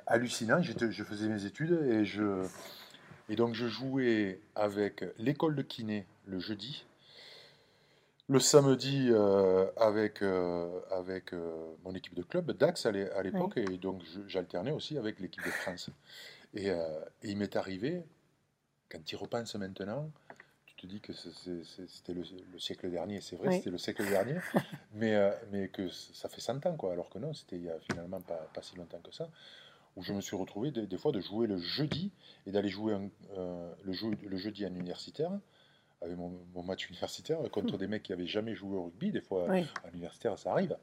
[0.07, 0.61] hallucinant.
[0.63, 2.47] Je faisais mes études et je,
[3.29, 6.85] et donc je jouais avec l'école de kiné le jeudi,
[8.27, 13.21] le samedi euh, avec, euh, avec euh, mon équipe de club, Dax à l'é- à
[13.21, 15.89] l'époque, et donc j'alternais aussi avec l'équipe de France.
[16.53, 16.75] Et, et
[17.23, 18.03] il m'est arrivé,
[18.89, 20.09] quand tu y repenses maintenant,
[20.65, 23.57] tu te dis que c'était le, le siècle dernier, c'est vrai, Oui.
[23.57, 24.37] c'était le siècle dernier,
[24.93, 25.15] mais,
[25.51, 28.21] mais que ça fait 100 ans, quoi, alors que non, c'était il y a finalement
[28.21, 29.29] pas, pas si longtemps que ça
[29.97, 32.11] où je me suis retrouvé des, des fois de jouer le jeudi
[32.45, 33.09] et d'aller jouer un-
[33.83, 35.31] le, jeu- le jeudi en universitaire,
[36.01, 39.11] avec mon, mon match universitaire, contre des mecs qui n'avaient jamais joué au rugby.
[39.11, 39.65] Des fois, Oui.
[39.85, 40.77] en universitaire, ça arrive.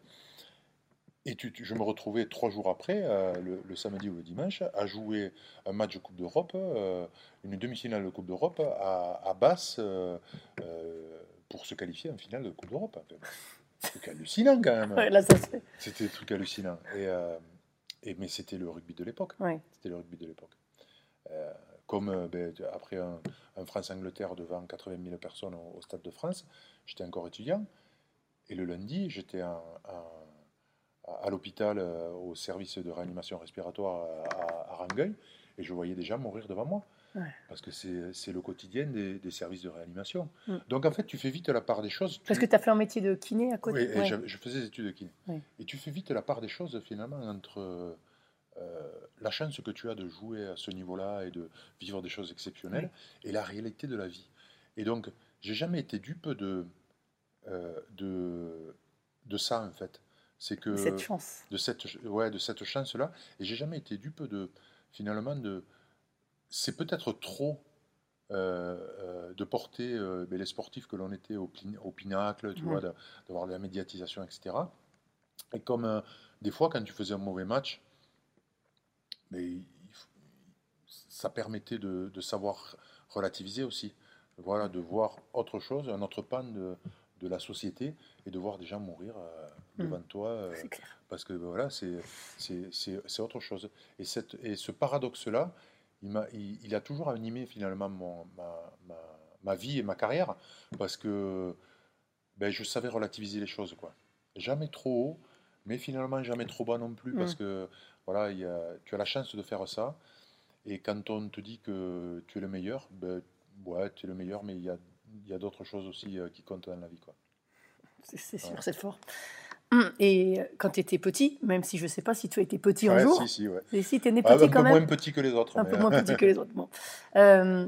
[1.25, 4.23] Et tu- tu- je me retrouvais trois jours après, euh, le, le samedi ou le
[4.23, 5.33] dimanche, à jouer
[5.67, 7.07] un match de Coupe d'Europe, euh,
[7.45, 10.19] une demi-finale de Coupe d'Europe à, à Basse euh,
[10.61, 12.99] euh, pour se qualifier en finale de Coupe d'Europe.
[13.79, 14.93] C'est un truc hallucinant quand même.
[14.95, 15.11] Ouais.
[15.79, 16.79] C'était des trucs hallucinants.
[16.97, 17.39] Et, euh,
[18.03, 19.35] et, mais c'était le rugby de l'époque.
[19.39, 19.61] Ouais.
[19.71, 20.57] C'était le rugby de l'époque.
[21.93, 23.21] Euh, comme euh, ben, après un,
[23.57, 26.47] un France-Angleterre devant 80 000 personnes au, au Stade de France,
[26.87, 27.65] j'étais encore étudiant.
[28.49, 29.63] Et le lundi, j'étais à,
[31.23, 35.13] à l'hôpital, euh, au service de réanimation respiratoire à, à Rangueil,
[35.59, 36.83] et je voyais des gens mourir devant moi.
[37.15, 37.23] Ouais.
[37.49, 40.31] Parce que c'est le quotidien des, des services de réanimation.
[40.49, 40.57] Mm.
[40.71, 42.19] Donc en fait, tu fais vite la part des choses.
[42.27, 43.87] Parce que tu as fait un métier de kiné à côté.
[43.87, 44.05] oui, Ouais.
[44.07, 45.11] j'avais- je faisais des études de kiné.
[45.59, 47.95] Et tu fais vite la part des choses finalement entre euh,
[49.21, 51.49] la chance que tu as de jouer à ce niveau-là et de
[51.81, 52.91] vivre des choses exceptionnelles
[53.25, 54.27] et la réalité de la vie.
[54.77, 56.67] Et donc, j'ai jamais été dupe de,
[57.49, 58.75] euh, de,
[59.27, 60.01] de ça en fait.
[60.39, 61.43] C'est que Cette chance.
[61.51, 63.13] de cette, ouais, de cette chance-là.
[63.39, 64.51] Et j'ai jamais été dupe de,
[64.93, 65.63] finalement, de.
[66.49, 67.63] C'est peut-être trop
[68.31, 72.55] euh, euh, de porter euh, ben, les sportifs que l'on était au, pin- au pinacle,
[72.55, 72.93] tu vois, de-
[73.29, 74.57] d'avoir de la médiatisation, etc.
[75.53, 76.01] Et comme euh,
[76.41, 77.81] des fois, quand tu faisais un mauvais match,
[79.33, 80.07] ben, f-
[81.09, 82.77] ça permettait de, de savoir
[83.11, 83.95] relativiser aussi.
[84.39, 86.77] Voilà, de voir autre chose, un autre pan de,
[87.21, 87.95] de la société
[88.27, 90.29] et de voir des gens mourir euh, devant toi.
[90.29, 90.55] euh,
[91.09, 93.69] parce que voilà, c'est autre chose.
[93.99, 95.53] Et, cette, et ce paradoxe-là,
[96.03, 98.97] il, il, il a toujours animé finalement mon, ma, ma,
[99.45, 100.35] ma vie et ma carrière,
[100.79, 101.55] parce que
[102.39, 103.75] ben, je savais relativiser les choses.
[103.75, 103.95] Quoi.
[104.37, 105.21] Jamais trop haut,
[105.67, 107.39] mais finalement jamais trop bas non plus, parce Mm.
[107.39, 107.69] que
[108.07, 109.97] voilà, il y a, tu as la chance de faire ça.
[110.67, 113.21] Et quand on te dit que tu es le meilleur, ben,
[113.67, 114.71] ouais, tu es le meilleur, mais il y
[115.33, 116.99] a, d'autres choses aussi euh, qui comptent dans la vie.
[117.05, 117.15] Quoi.
[118.03, 118.57] C'est sûr, Ouais.
[118.61, 118.99] c'est fort.
[119.73, 122.41] Hum, Et euh, quand tu étais petit, même si je ne sais pas si tu
[122.41, 123.61] as été petit un Ouais, jour, si, si, ouais.
[123.73, 125.33] et si tu es né Ah, petit un quand peu même, moins petit que les
[125.33, 125.59] autres.
[125.59, 126.53] un mais- peu moins petit que les autres.
[126.53, 126.69] Bon.
[127.17, 127.67] Euh,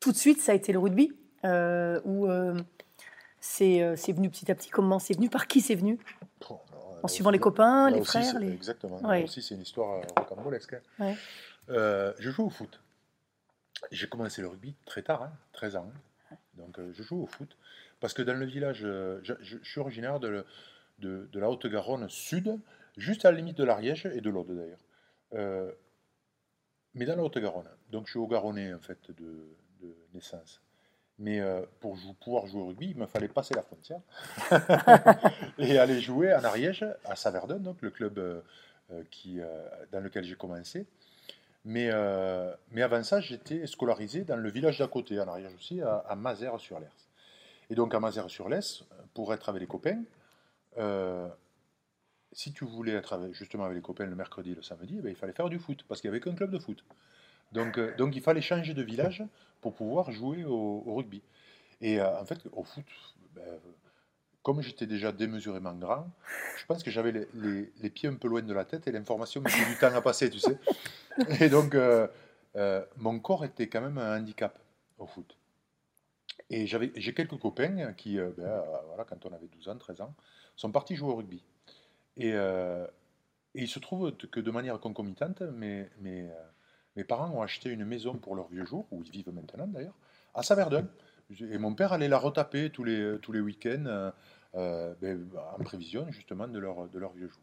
[0.00, 1.12] tout de suite, ça a été le rugby,
[1.44, 2.58] euh, où euh,
[3.40, 4.70] c'est euh, c'est venu petit à petit.
[4.70, 5.28] Comment c'est venu?
[5.30, 5.98] Par qui c'est venu?
[7.02, 8.52] En suivant les copains, les frères les...
[8.52, 9.00] Exactement.
[9.02, 10.74] Là aussi, c'est une histoire euh, rocambolesque.
[10.74, 10.80] hein.
[11.70, 12.80] Euh, je joue au foot.
[13.92, 15.92] J'ai commencé le rugby très tard, hein, 13 ans.
[16.54, 17.56] Donc, euh, je joue au foot.
[18.00, 20.44] Parce que dans le village, euh, je, je- je suis originaire de,
[21.00, 22.58] de- de la Haute-Garonne sud,
[22.96, 25.72] juste à la limite de l'Ariège et de l'Aude d'ailleurs.
[26.94, 27.68] Mais dans la Haute-Garonne.
[27.90, 29.48] Donc, je suis au Garonnais, en fait, de,
[29.82, 30.60] de naissance.
[31.18, 34.00] Mais euh, pour jou- pouvoir jouer au rugby, il me fallait passer la frontière
[35.58, 38.40] et aller jouer en Ariège, à Saverdun, donc le club euh,
[38.92, 39.46] euh, qui, euh,
[39.92, 40.86] dans lequel j'ai commencé.
[41.64, 41.90] Mais,
[42.70, 46.14] mais avant ça, j'étais scolarisé dans le village d'à côté, en Ariège aussi, à, à
[46.14, 46.92] Mazères-sur-Lers.
[47.70, 50.00] Et donc à Mazères-sur-Lers, pour être avec les copains,
[52.32, 55.02] si tu voulais être avec- justement avec les copains le mercredi et le samedi, eh
[55.02, 56.84] ben, il fallait faire du foot, parce qu'il n'y avait qu'un club de foot.
[57.52, 59.22] Donc, euh, donc il fallait changer de village
[59.60, 61.22] pour pouvoir jouer au, au rugby.
[61.80, 62.84] Et euh, en fait, au foot,
[63.34, 63.42] ben,
[64.42, 66.08] comme j'étais déjà démesurément grand,
[66.58, 68.92] je pense que j'avais les, les- les pieds un peu loin de la tête et
[68.92, 70.58] l'information mettait du temps à passer, tu sais.
[71.40, 72.06] Et donc, euh,
[72.96, 74.58] mon corps était quand même un handicap
[74.98, 75.36] au foot.
[76.50, 80.14] Et j'ai quelques copains qui, ben, voilà, quand on avait 12 ans, 13 ans,
[80.54, 81.42] sont partis jouer au rugby.
[82.16, 82.86] Et, euh,
[83.54, 86.34] Et il se trouve que de manière concomitante, mes, mes, euh,
[86.96, 89.96] mes parents ont acheté une maison pour leur vieux jour, où ils vivent maintenant d'ailleurs,
[90.34, 90.86] à Saverdun.
[91.40, 94.10] Et mon père allait la retaper tous les, tous les week-ends euh,
[94.54, 95.28] euh, ben,
[95.58, 97.42] en prévision justement de leur, de leur vieux jour.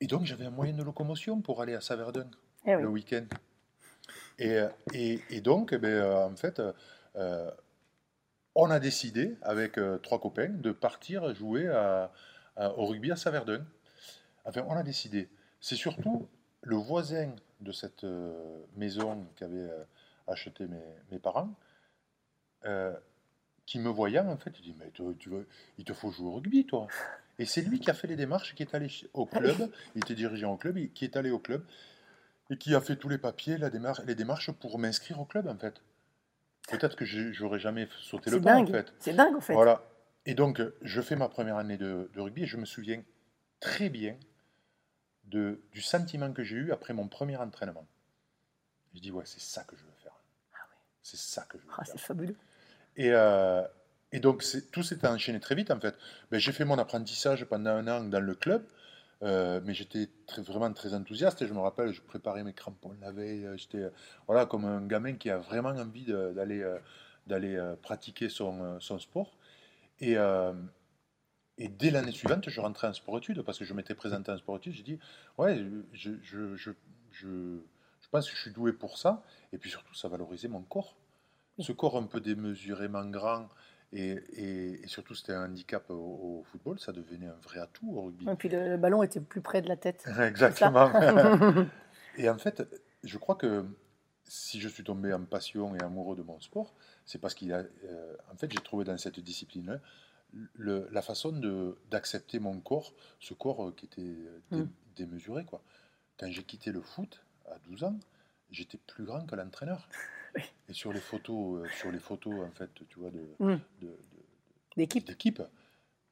[0.00, 2.28] Et donc j'avais un moyen de locomotion pour aller à Saverdun
[2.66, 2.82] Eh oui.
[2.82, 3.24] le week-end.
[4.38, 6.60] Et, euh, et, et donc, eh ben, euh, en fait,
[7.16, 7.50] euh,
[8.54, 12.10] on a décidé, avec euh, trois copains, de partir jouer à-
[12.56, 13.64] à- au rugby à Saverdun.
[14.44, 15.28] Enfin, on a décidé.
[15.60, 16.28] C'est surtout
[16.62, 19.84] le voisin de cette euh, maison qu'avaient euh,
[20.26, 21.54] acheté mes, mes parents,
[22.64, 22.94] euh,
[23.66, 25.46] qui me voyant, en fait, il dit, mais tu, tu veux,
[25.78, 26.88] il te faut jouer au rugby, toi.
[27.38, 30.14] Et c'est lui qui a fait les démarches, qui est allé au club, il était
[30.14, 31.64] dirigeant au club, qui est allé au club,
[32.50, 35.46] et qui a fait tous les papiers, la démarche, les démarches pour m'inscrire au club,
[35.46, 35.82] en fait.
[36.68, 38.92] Peut-être que j'aurais jamais sauté le pas, en fait.
[38.98, 39.54] C'est dingue, en fait.
[39.54, 39.82] Voilà.
[40.26, 43.02] Et donc, je fais ma première année de, de rugby et je me souviens
[43.60, 44.16] très bien
[45.24, 47.86] de, du sentiment que j'ai eu après mon premier entraînement.
[48.94, 50.12] Je dis, ouais, c'est ça que je veux faire.
[51.02, 51.94] C'est ça que je veux Ah, faire.
[51.94, 52.36] c'est fabuleux.
[52.96, 53.62] Et, euh,
[54.12, 55.96] et donc, tout s'est enchaîné très vite, en fait.
[56.30, 58.64] Ben, j'ai fait mon apprentissage pendant un an dans le club,
[59.22, 61.40] euh, mais j'étais très- vraiment très enthousiaste.
[61.42, 63.46] Et je me rappelle, je préparais mes crampons la veille.
[63.46, 63.90] euh, J'étais euh,
[64.26, 66.64] voilà, comme un gamin qui a vraiment envie d'aller
[67.26, 69.36] d'aller pratiquer son, son sport.
[70.00, 70.16] Et,
[71.60, 74.72] et dès l'année suivante, je rentrais en sport-études parce que je m'étais présenté en sport-études.
[74.72, 74.98] J'ai dit,
[75.38, 76.72] ouais, je, je, je,
[77.12, 77.60] je,
[78.00, 79.22] je pense que je suis doué pour ça.
[79.52, 80.96] Et puis surtout, ça valorisait mon corps.
[81.58, 83.50] Ce corps un peu démesurément grand
[83.92, 87.92] et, et, et surtout c'était un handicap au, au football, ça devenait un vrai atout
[87.92, 88.26] au rugby.
[88.30, 90.08] Et puis le, le ballon était plus près de la tête.
[90.18, 90.90] Exactement.
[92.16, 92.62] Et en fait,
[93.04, 93.66] je crois que
[94.24, 97.64] si je suis tombé en passion et amoureux de mon sport, c'est parce qu'il a,
[97.84, 99.80] euh, en fait, j'ai trouvé dans cette discipline
[100.54, 101.32] le, la façon
[101.90, 104.68] d'accepter mon corps, ce corps euh, qui était euh, dé- Mm.
[104.96, 105.62] démesuré quoi.
[106.18, 107.98] Quand j'ai quitté le foot à 12 ans,
[108.50, 109.88] j'étais plus grand que l'entraîneur.
[110.68, 113.54] Et sur les photos, euh, sur les photos en fait, tu vois de, Mm.
[113.80, 113.96] de- de-
[114.76, 115.04] D'équipe.
[115.06, 115.42] d'équipe,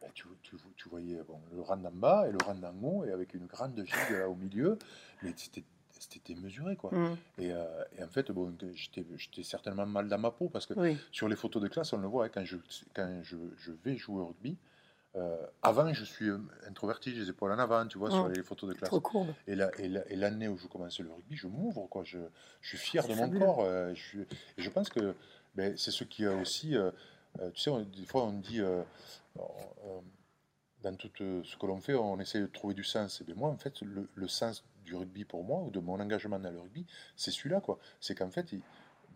[0.00, 3.04] ben, tu, tu- tu voyais bon, le rang d'en bas et le rang d'en haut,
[3.04, 4.78] et avec une grande gigue là, au milieu,
[5.22, 5.62] mais c'était
[5.98, 6.90] c'était démesuré quoi.
[6.92, 7.16] Mm.
[7.38, 10.96] Et, euh, et en fait, bon, j'étais certainement mal dans ma peau parce que Oui.
[11.12, 12.56] sur les photos de classe, on le voit, hein, quand, je,
[12.94, 14.56] quand je, je vais jouer au rugby,
[15.16, 18.32] euh, avant je suis euh, introverti, j'ai les épaules en avant, tu vois, sur Mm.
[18.34, 18.90] les photos de classe.
[18.90, 19.28] Trop courbe.
[19.46, 22.04] Et la- et la- et l'année où je commence le rugby, je m'ouvre, quoi.
[22.04, 22.18] Je,
[22.61, 23.61] je suis fier de mon corps.
[23.62, 24.26] euh, je, et
[24.62, 25.14] je pense que
[25.54, 26.76] ben, c'est ce qui a aussi.
[27.54, 28.61] tu sais, on- des fois, on dit.
[30.82, 33.20] dans tout ce que l'on fait, on essaie de trouver du sens.
[33.20, 36.01] Et bien moi, en fait, le, le sens du rugby pour moi, ou de mon
[36.01, 37.79] engagement dans le rugby, c'est celui-là, quoi.
[38.01, 38.61] C'est qu'en fait, il-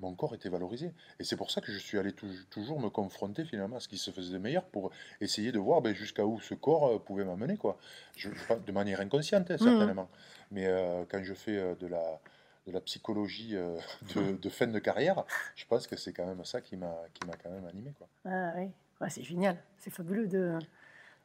[0.01, 0.93] mon corps était valorisé.
[1.21, 3.89] Et c'est pour ça que je suis allé tou- toujours me confronter finalement à ce
[3.89, 6.99] qui se faisait de meilleur pour essayer de voir ben, jusqu'à où ce corps euh,
[6.99, 7.79] pouvait m'amener, quoi.
[8.17, 8.29] Je,
[8.67, 10.09] de manière inconsciente, hein, certainement.
[10.51, 12.21] Mais euh, quand je fais euh, de la
[12.67, 13.77] de la psychologie euh,
[14.15, 15.25] de, de fin de carrière,
[15.57, 18.07] je pense que c'est quand même ça qui m'a qui m'a quand même animé, quoi.
[18.25, 18.69] Ah, oui.
[19.01, 19.57] Ouais, c'est génial.
[19.79, 20.59] C'est fabuleux de,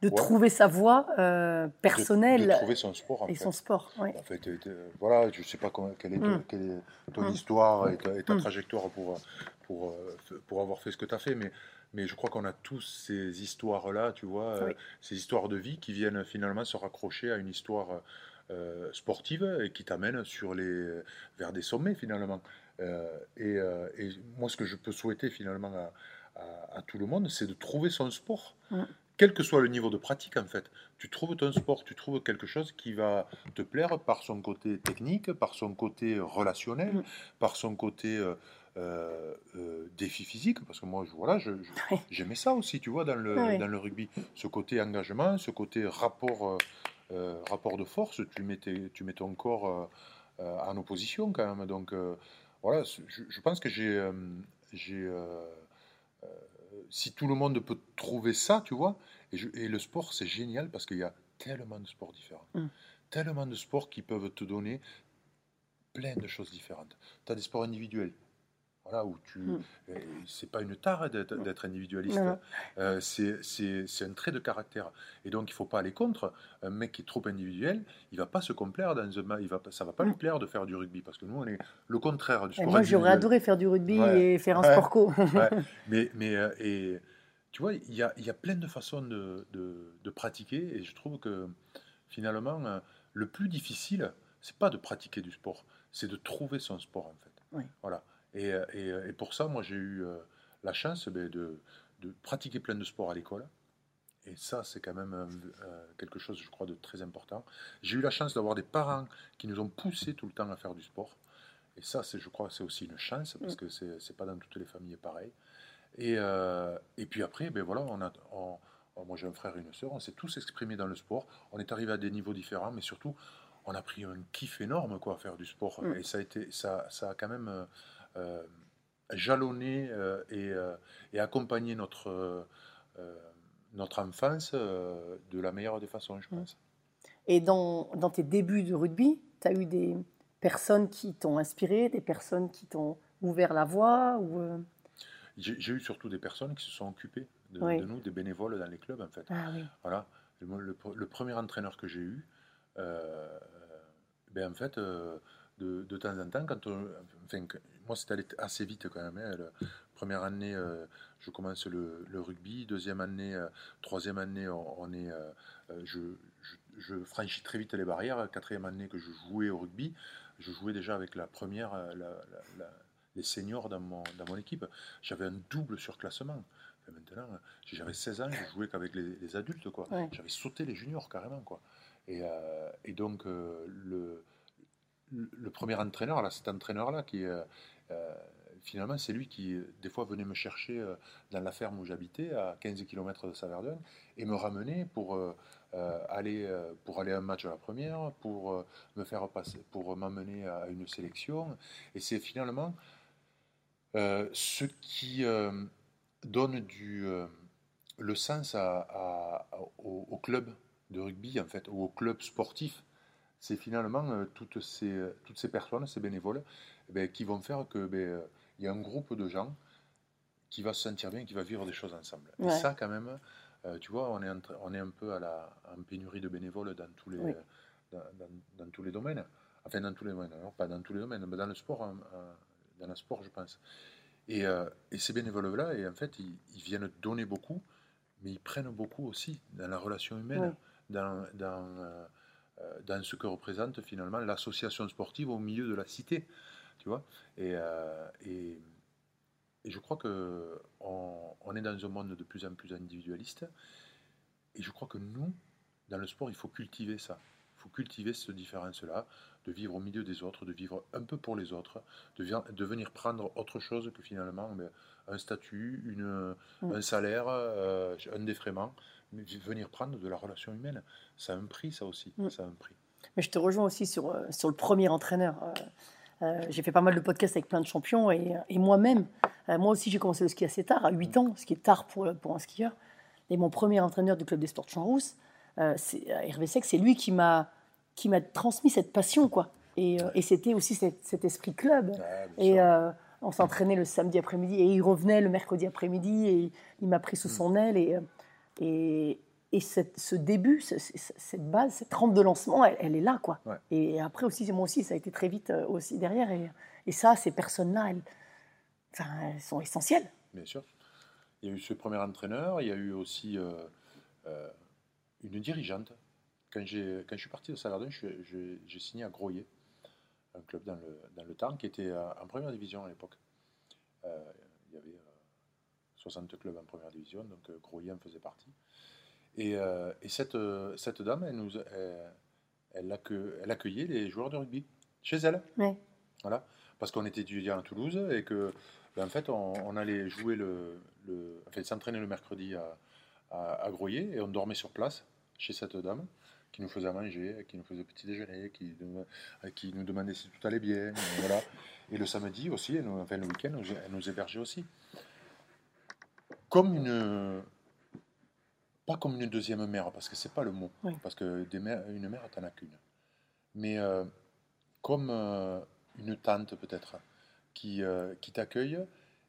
[0.00, 0.14] de Ouais.
[0.14, 3.42] trouver sa voie euh, personnelle de, trouver son sport, en et fait.
[3.44, 3.92] son sport.
[3.98, 4.10] oui.
[4.16, 6.42] En fait, euh, voilà, je sais pas comment- quelle est, ton- Mm.
[6.48, 7.32] quelle est ton Mm.
[7.32, 8.38] histoire et ta, et ta Mm.
[8.40, 9.20] trajectoire pour,
[9.66, 11.50] pour, euh, pour avoir fait ce que tu as fait, mais,
[11.94, 15.78] mais je crois qu'on a tous ces histoires-là, tu vois, euh, ces histoires de vie
[15.78, 18.02] qui viennent finalement se raccrocher à une histoire
[18.50, 21.02] euh, sportive et qui t'amènent sur les,
[21.38, 22.40] vers des sommets finalement.
[22.80, 23.06] Euh,
[23.36, 23.56] et,
[24.02, 25.92] et moi, ce que je peux souhaiter finalement à,
[26.40, 28.56] à- à tout le monde, c'est de trouver son sport.
[29.18, 32.22] Quel que soit le niveau de pratique, en fait, tu trouves ton sport, tu trouves
[32.22, 37.02] quelque chose qui va te plaire par son côté technique, par son côté relationnel, Mm.
[37.40, 38.34] par son côté euh,
[38.76, 41.50] euh, euh, défi physique, parce que moi, je, voilà, je-
[42.12, 43.58] j'aimais ça aussi, tu vois, dans le, Oui.
[43.58, 46.58] dans le rugby, ce côté engagement, ce côté rapport, euh,
[47.10, 49.86] euh, rapport de force, tu mets, tes- tu mets ton corps euh,
[50.44, 52.14] euh, en opposition quand même, donc euh,
[52.62, 54.12] voilà, je, pense que j'ai, euh,
[54.72, 55.44] j'ai, euh, euh,
[56.90, 58.98] si tout le monde peut trouver ça, tu vois,
[59.32, 62.46] et, je- et le sport, c'est génial parce qu'il y a tellement de sports différents.
[62.54, 62.66] Mm.
[63.10, 64.80] Tellement de sports qui peuvent te donner
[65.92, 66.96] plein de choses différentes.
[67.24, 68.12] Tu as des sports individuels.
[68.90, 69.38] Voilà, où tu.
[69.40, 69.60] Mm.
[69.88, 69.94] et
[70.26, 72.20] C'est pas une tare d'être individualiste.
[72.78, 74.90] Euh, c'est- un trait de caractère.
[75.24, 76.32] Et donc, il faut pas aller contre.
[76.62, 79.40] Un mec qui est trop individuel, il va pas se complaire dans un.
[79.40, 80.16] Il va, pas- ça va pas lui Mm.
[80.18, 82.70] plaire de faire du rugby parce que nous, on est le contraire du Et sport
[82.70, 84.34] moi, j'aurais adoré faire du rugby Ouais.
[84.34, 84.72] et faire un Ouais.
[84.72, 85.12] sport co.
[85.34, 85.50] Ouais,
[85.88, 87.00] mais, mais euh, et,
[87.52, 90.82] tu vois, il y a, y a plein de façons de, de- de pratiquer et
[90.82, 91.48] je trouve que
[92.08, 92.78] finalement, euh,
[93.12, 97.16] le plus difficile, c'est pas de pratiquer du sport, c'est de trouver son sport en
[97.22, 97.62] fait.
[97.82, 98.02] Voilà.
[98.34, 100.18] Et, euh, et, euh, et pour ça, moi, j'ai eu euh,
[100.62, 101.58] la chance ben, de,
[102.00, 103.46] de pratiquer plein de sports à l'école
[104.28, 107.44] et ça, c'est quand même euh, quelque chose, je crois, de très important.
[107.82, 109.06] J'ai eu la chance d'avoir des parents
[109.38, 111.16] qui nous ont poussé tout le temps à faire du sport.
[111.76, 114.36] Et ça, c'est, je crois, c'est aussi une chance parce que c'est, c'est pas dans
[114.36, 115.30] toutes les familles pareil.
[115.96, 118.58] Et, euh, et puis après, ben voilà, on a, on-
[118.96, 121.26] on- moi j'ai un frère et une sœur, on s'est tous exprimés dans le sport.
[121.52, 123.16] On est arrivé à des niveaux différents, mais surtout,
[123.64, 125.82] on a pris un kiff énorme quoi, à faire du sport.
[125.82, 125.94] Mm.
[125.94, 127.64] Et ça a, été, ça, ça a quand même euh,
[128.16, 128.42] euh,
[129.12, 130.74] jalonné euh, et, euh,
[131.12, 132.46] et accompagné notre,
[133.74, 136.38] notre enfance de la meilleure des façons, je Mm.
[136.38, 136.56] pense.
[137.26, 139.96] Et dans, dans tes débuts de rugby, tu as eu des
[140.40, 144.64] personnes qui t'ont inspiré, des personnes qui t'ont ouvert la voie ou,
[145.36, 147.76] J'ai eu surtout des personnes qui se sont occupées de, Oui.
[147.78, 149.26] de nous, des bénévoles dans les clubs en fait.
[149.30, 149.64] Ah oui.
[149.82, 150.06] Voilà.
[150.40, 152.24] Le, le- le premier entraîneur que j'ai eu,
[152.78, 153.38] euh,
[154.32, 155.18] ben en fait, euh,
[155.58, 156.88] de, de temps en temps, quand on-
[157.26, 157.44] enfin,
[157.88, 159.18] moi c'était allé assez vite quand même.
[159.18, 159.64] hein.
[159.94, 160.86] Première année, euh,
[161.20, 162.66] je commence le, le rugby.
[162.66, 163.48] Deuxième année, euh,
[163.82, 165.32] troisième année, on, on est, euh,
[165.84, 165.98] je,
[166.42, 168.30] je, je franchis très vite les barrières.
[168.30, 169.92] Quatrième année que je jouais au rugby,
[170.38, 172.24] je jouais déjà avec la première, la- la-
[172.58, 172.72] la-
[173.16, 174.64] les seniors dans mon, dans mon équipe.
[175.02, 176.44] J'avais un double surclassement.
[176.86, 177.28] Et maintenant,
[177.66, 179.88] j'avais 16 ans, je jouais qu'avec les, les adultes, quoi.
[179.92, 180.08] Ouais.
[180.12, 181.60] J'avais sauté les juniors carrément, quoi.
[182.06, 182.22] Et,
[182.84, 184.22] et donc, le,
[185.12, 187.42] le, premier entraîneur, là, cet entraîneur-là, qui euh,
[187.90, 188.14] euh,
[188.62, 190.84] finalement, c'est lui qui, euh, des fois, venait me chercher
[191.30, 193.78] dans la ferme où j'habitais, à 15 km de Saverdun,
[194.16, 195.18] et me ramener pour,
[196.08, 196.48] aller,
[196.84, 198.64] pour aller à un match à la première, pour
[198.96, 201.56] me faire passer, pour m'amener à une sélection.
[201.94, 202.74] Et c'est finalement
[203.94, 205.24] ce qui
[206.24, 207.06] donne du,
[207.98, 208.56] le sens
[209.78, 210.52] au, au club
[210.90, 212.82] de rugby, en fait, ou au club sportif.
[213.40, 214.92] C'est finalement euh, toutes, ces,
[215.24, 216.42] toutes ces personnes, ces bénévoles,
[216.88, 218.20] eh ben, qui vont faire que ben, euh,
[218.58, 219.54] il y a un groupe de gens
[220.50, 222.30] qui va se sentir bien, qui va vivre des choses ensemble.
[222.38, 222.46] Ouais.
[222.48, 223.18] Et ça, quand même,
[223.66, 224.30] euh, tu vois, on est,
[224.62, 227.34] on est un peu à la, en pénurie de bénévoles dans tous les, Oui.
[227.92, 229.22] dans, dans- dans tous les domaines.
[229.64, 231.82] Enfin, dans tous les domaines, alors, pas dans tous les domaines, mais dans le sport,
[231.84, 232.32] hein, euh,
[232.80, 233.60] dans le sport, je pense.
[234.26, 237.62] Et, euh, et ces bénévoles-là, et en fait, ils, ils viennent donner beaucoup,
[238.22, 240.54] mais ils prennent beaucoup aussi dans la relation humaine,
[240.90, 242.06] dans, dans, euh, euh,
[242.86, 246.26] dans ce que représente finalement l'association sportive au milieu de la cité,
[246.78, 247.04] tu vois.
[247.36, 248.60] Et, euh, et,
[249.64, 253.46] et je crois que on, on est dans un monde de plus en plus individualiste,
[254.54, 255.32] et je crois que nous,
[255.88, 257.20] dans le sport, il faut cultiver ça.
[257.56, 259.06] Il faut cultiver cette différence-là,
[259.46, 261.82] de vivre au milieu des autres, de vivre un peu pour les autres,
[262.16, 264.56] de, de venir prendre autre chose que finalement
[265.08, 266.72] un statut, une, Mm.
[266.72, 268.74] un salaire, euh, un défraiement,
[269.12, 270.82] venir prendre de la relation humaine.
[271.16, 272.12] Ça a un prix, ça aussi.
[272.18, 272.28] Mm.
[272.30, 272.74] Ça a un prix.
[273.16, 275.34] Mais je te rejoins aussi sur, euh, sur le premier entraîneur.
[275.42, 275.52] Euh,
[276.22, 279.06] euh, j'ai fait pas mal de podcasts avec plein de champions et, et moi-même,
[279.48, 281.62] euh, moi aussi j'ai commencé le ski assez tard, à 8 ans, ce qui est
[281.62, 282.72] tard pour, pour un skieur.
[283.30, 285.14] Et mon premier entraîneur du club des sports de Champs-Rousse,
[285.58, 287.50] euh, c'est- Hervé Sec, c'est lui qui m'a
[287.94, 289.48] qui m'a transmis cette passion quoi.
[289.76, 291.92] Et, et c'était aussi cet, cet esprit club.
[292.36, 292.58] Et
[293.22, 297.16] on s'entraînait le samedi après-midi et il revenait le mercredi après-midi et il m'a pris
[297.16, 297.20] Mm.
[297.20, 297.76] sous son aile.
[297.76, 297.96] Et,
[298.58, 299.20] et,
[299.52, 303.00] et cette- ce début, ce- ce- cette base, cette rampe de lancement, elle, elle est
[303.00, 303.18] là.
[303.22, 303.40] quoi.
[303.46, 303.56] Ouais.
[303.70, 306.30] Et après aussi, moi aussi, ça a été très vite euh, aussi derrière.
[306.30, 306.50] Et,
[306.86, 308.02] et ça, ces personnes-là, elles,
[308.92, 310.10] enfin, elles sont essentielles.
[310.34, 310.62] Bien sûr.
[311.42, 313.52] Il y a eu ce premier entraîneur, il y a eu aussi euh,
[314.26, 314.50] euh,
[315.22, 315.92] une dirigeante.
[316.52, 316.64] Quand,
[317.08, 317.56] quand je suis parti de
[317.96, 319.46] suis- j'ai, signé à Groyer,
[320.34, 321.90] un club dans le, dans le Tarn qui était
[322.20, 323.16] en première division à l'époque.
[324.04, 324.98] Il y avait
[326.08, 328.50] 60 clubs en première division, donc euh, Groyer en faisait partie.
[329.36, 331.96] Et, euh, et cette, euh, cette dame, elle, nous, elle,
[332.72, 334.64] elle, accue- elle accueillait les joueurs de rugby
[335.02, 335.42] chez elle.
[335.56, 335.76] Ouais.
[336.22, 336.44] Voilà.
[336.78, 338.52] Parce qu'on était étudiant à Toulouse et que,
[338.96, 342.76] ben, en fait, on, on allait jouer le, le enfin, s'entraîner le mercredi à,
[343.30, 345.04] à, à Groyer et on dormait sur place
[345.38, 346.04] chez cette dame
[346.50, 349.04] qui nous faisait à manger, qui nous faisait petit déjeuner, qui nous,
[349.54, 351.40] qui nous demandait si tout allait bien, et voilà.
[351.92, 354.64] Et le samedi aussi, elle nous- enfin le week-end, elle nous hébergeait aussi.
[356.48, 357.42] Comme une,
[358.86, 360.94] pas comme une deuxième mère, parce que c'est pas le mot, Oui.
[361.02, 362.76] parce que des mères, une mère, t'en as qu'une.
[363.54, 364.04] Mais euh,
[364.82, 365.60] comme euh,
[365.98, 366.96] une tante peut-être,
[367.54, 368.78] qui, euh, qui t'accueille,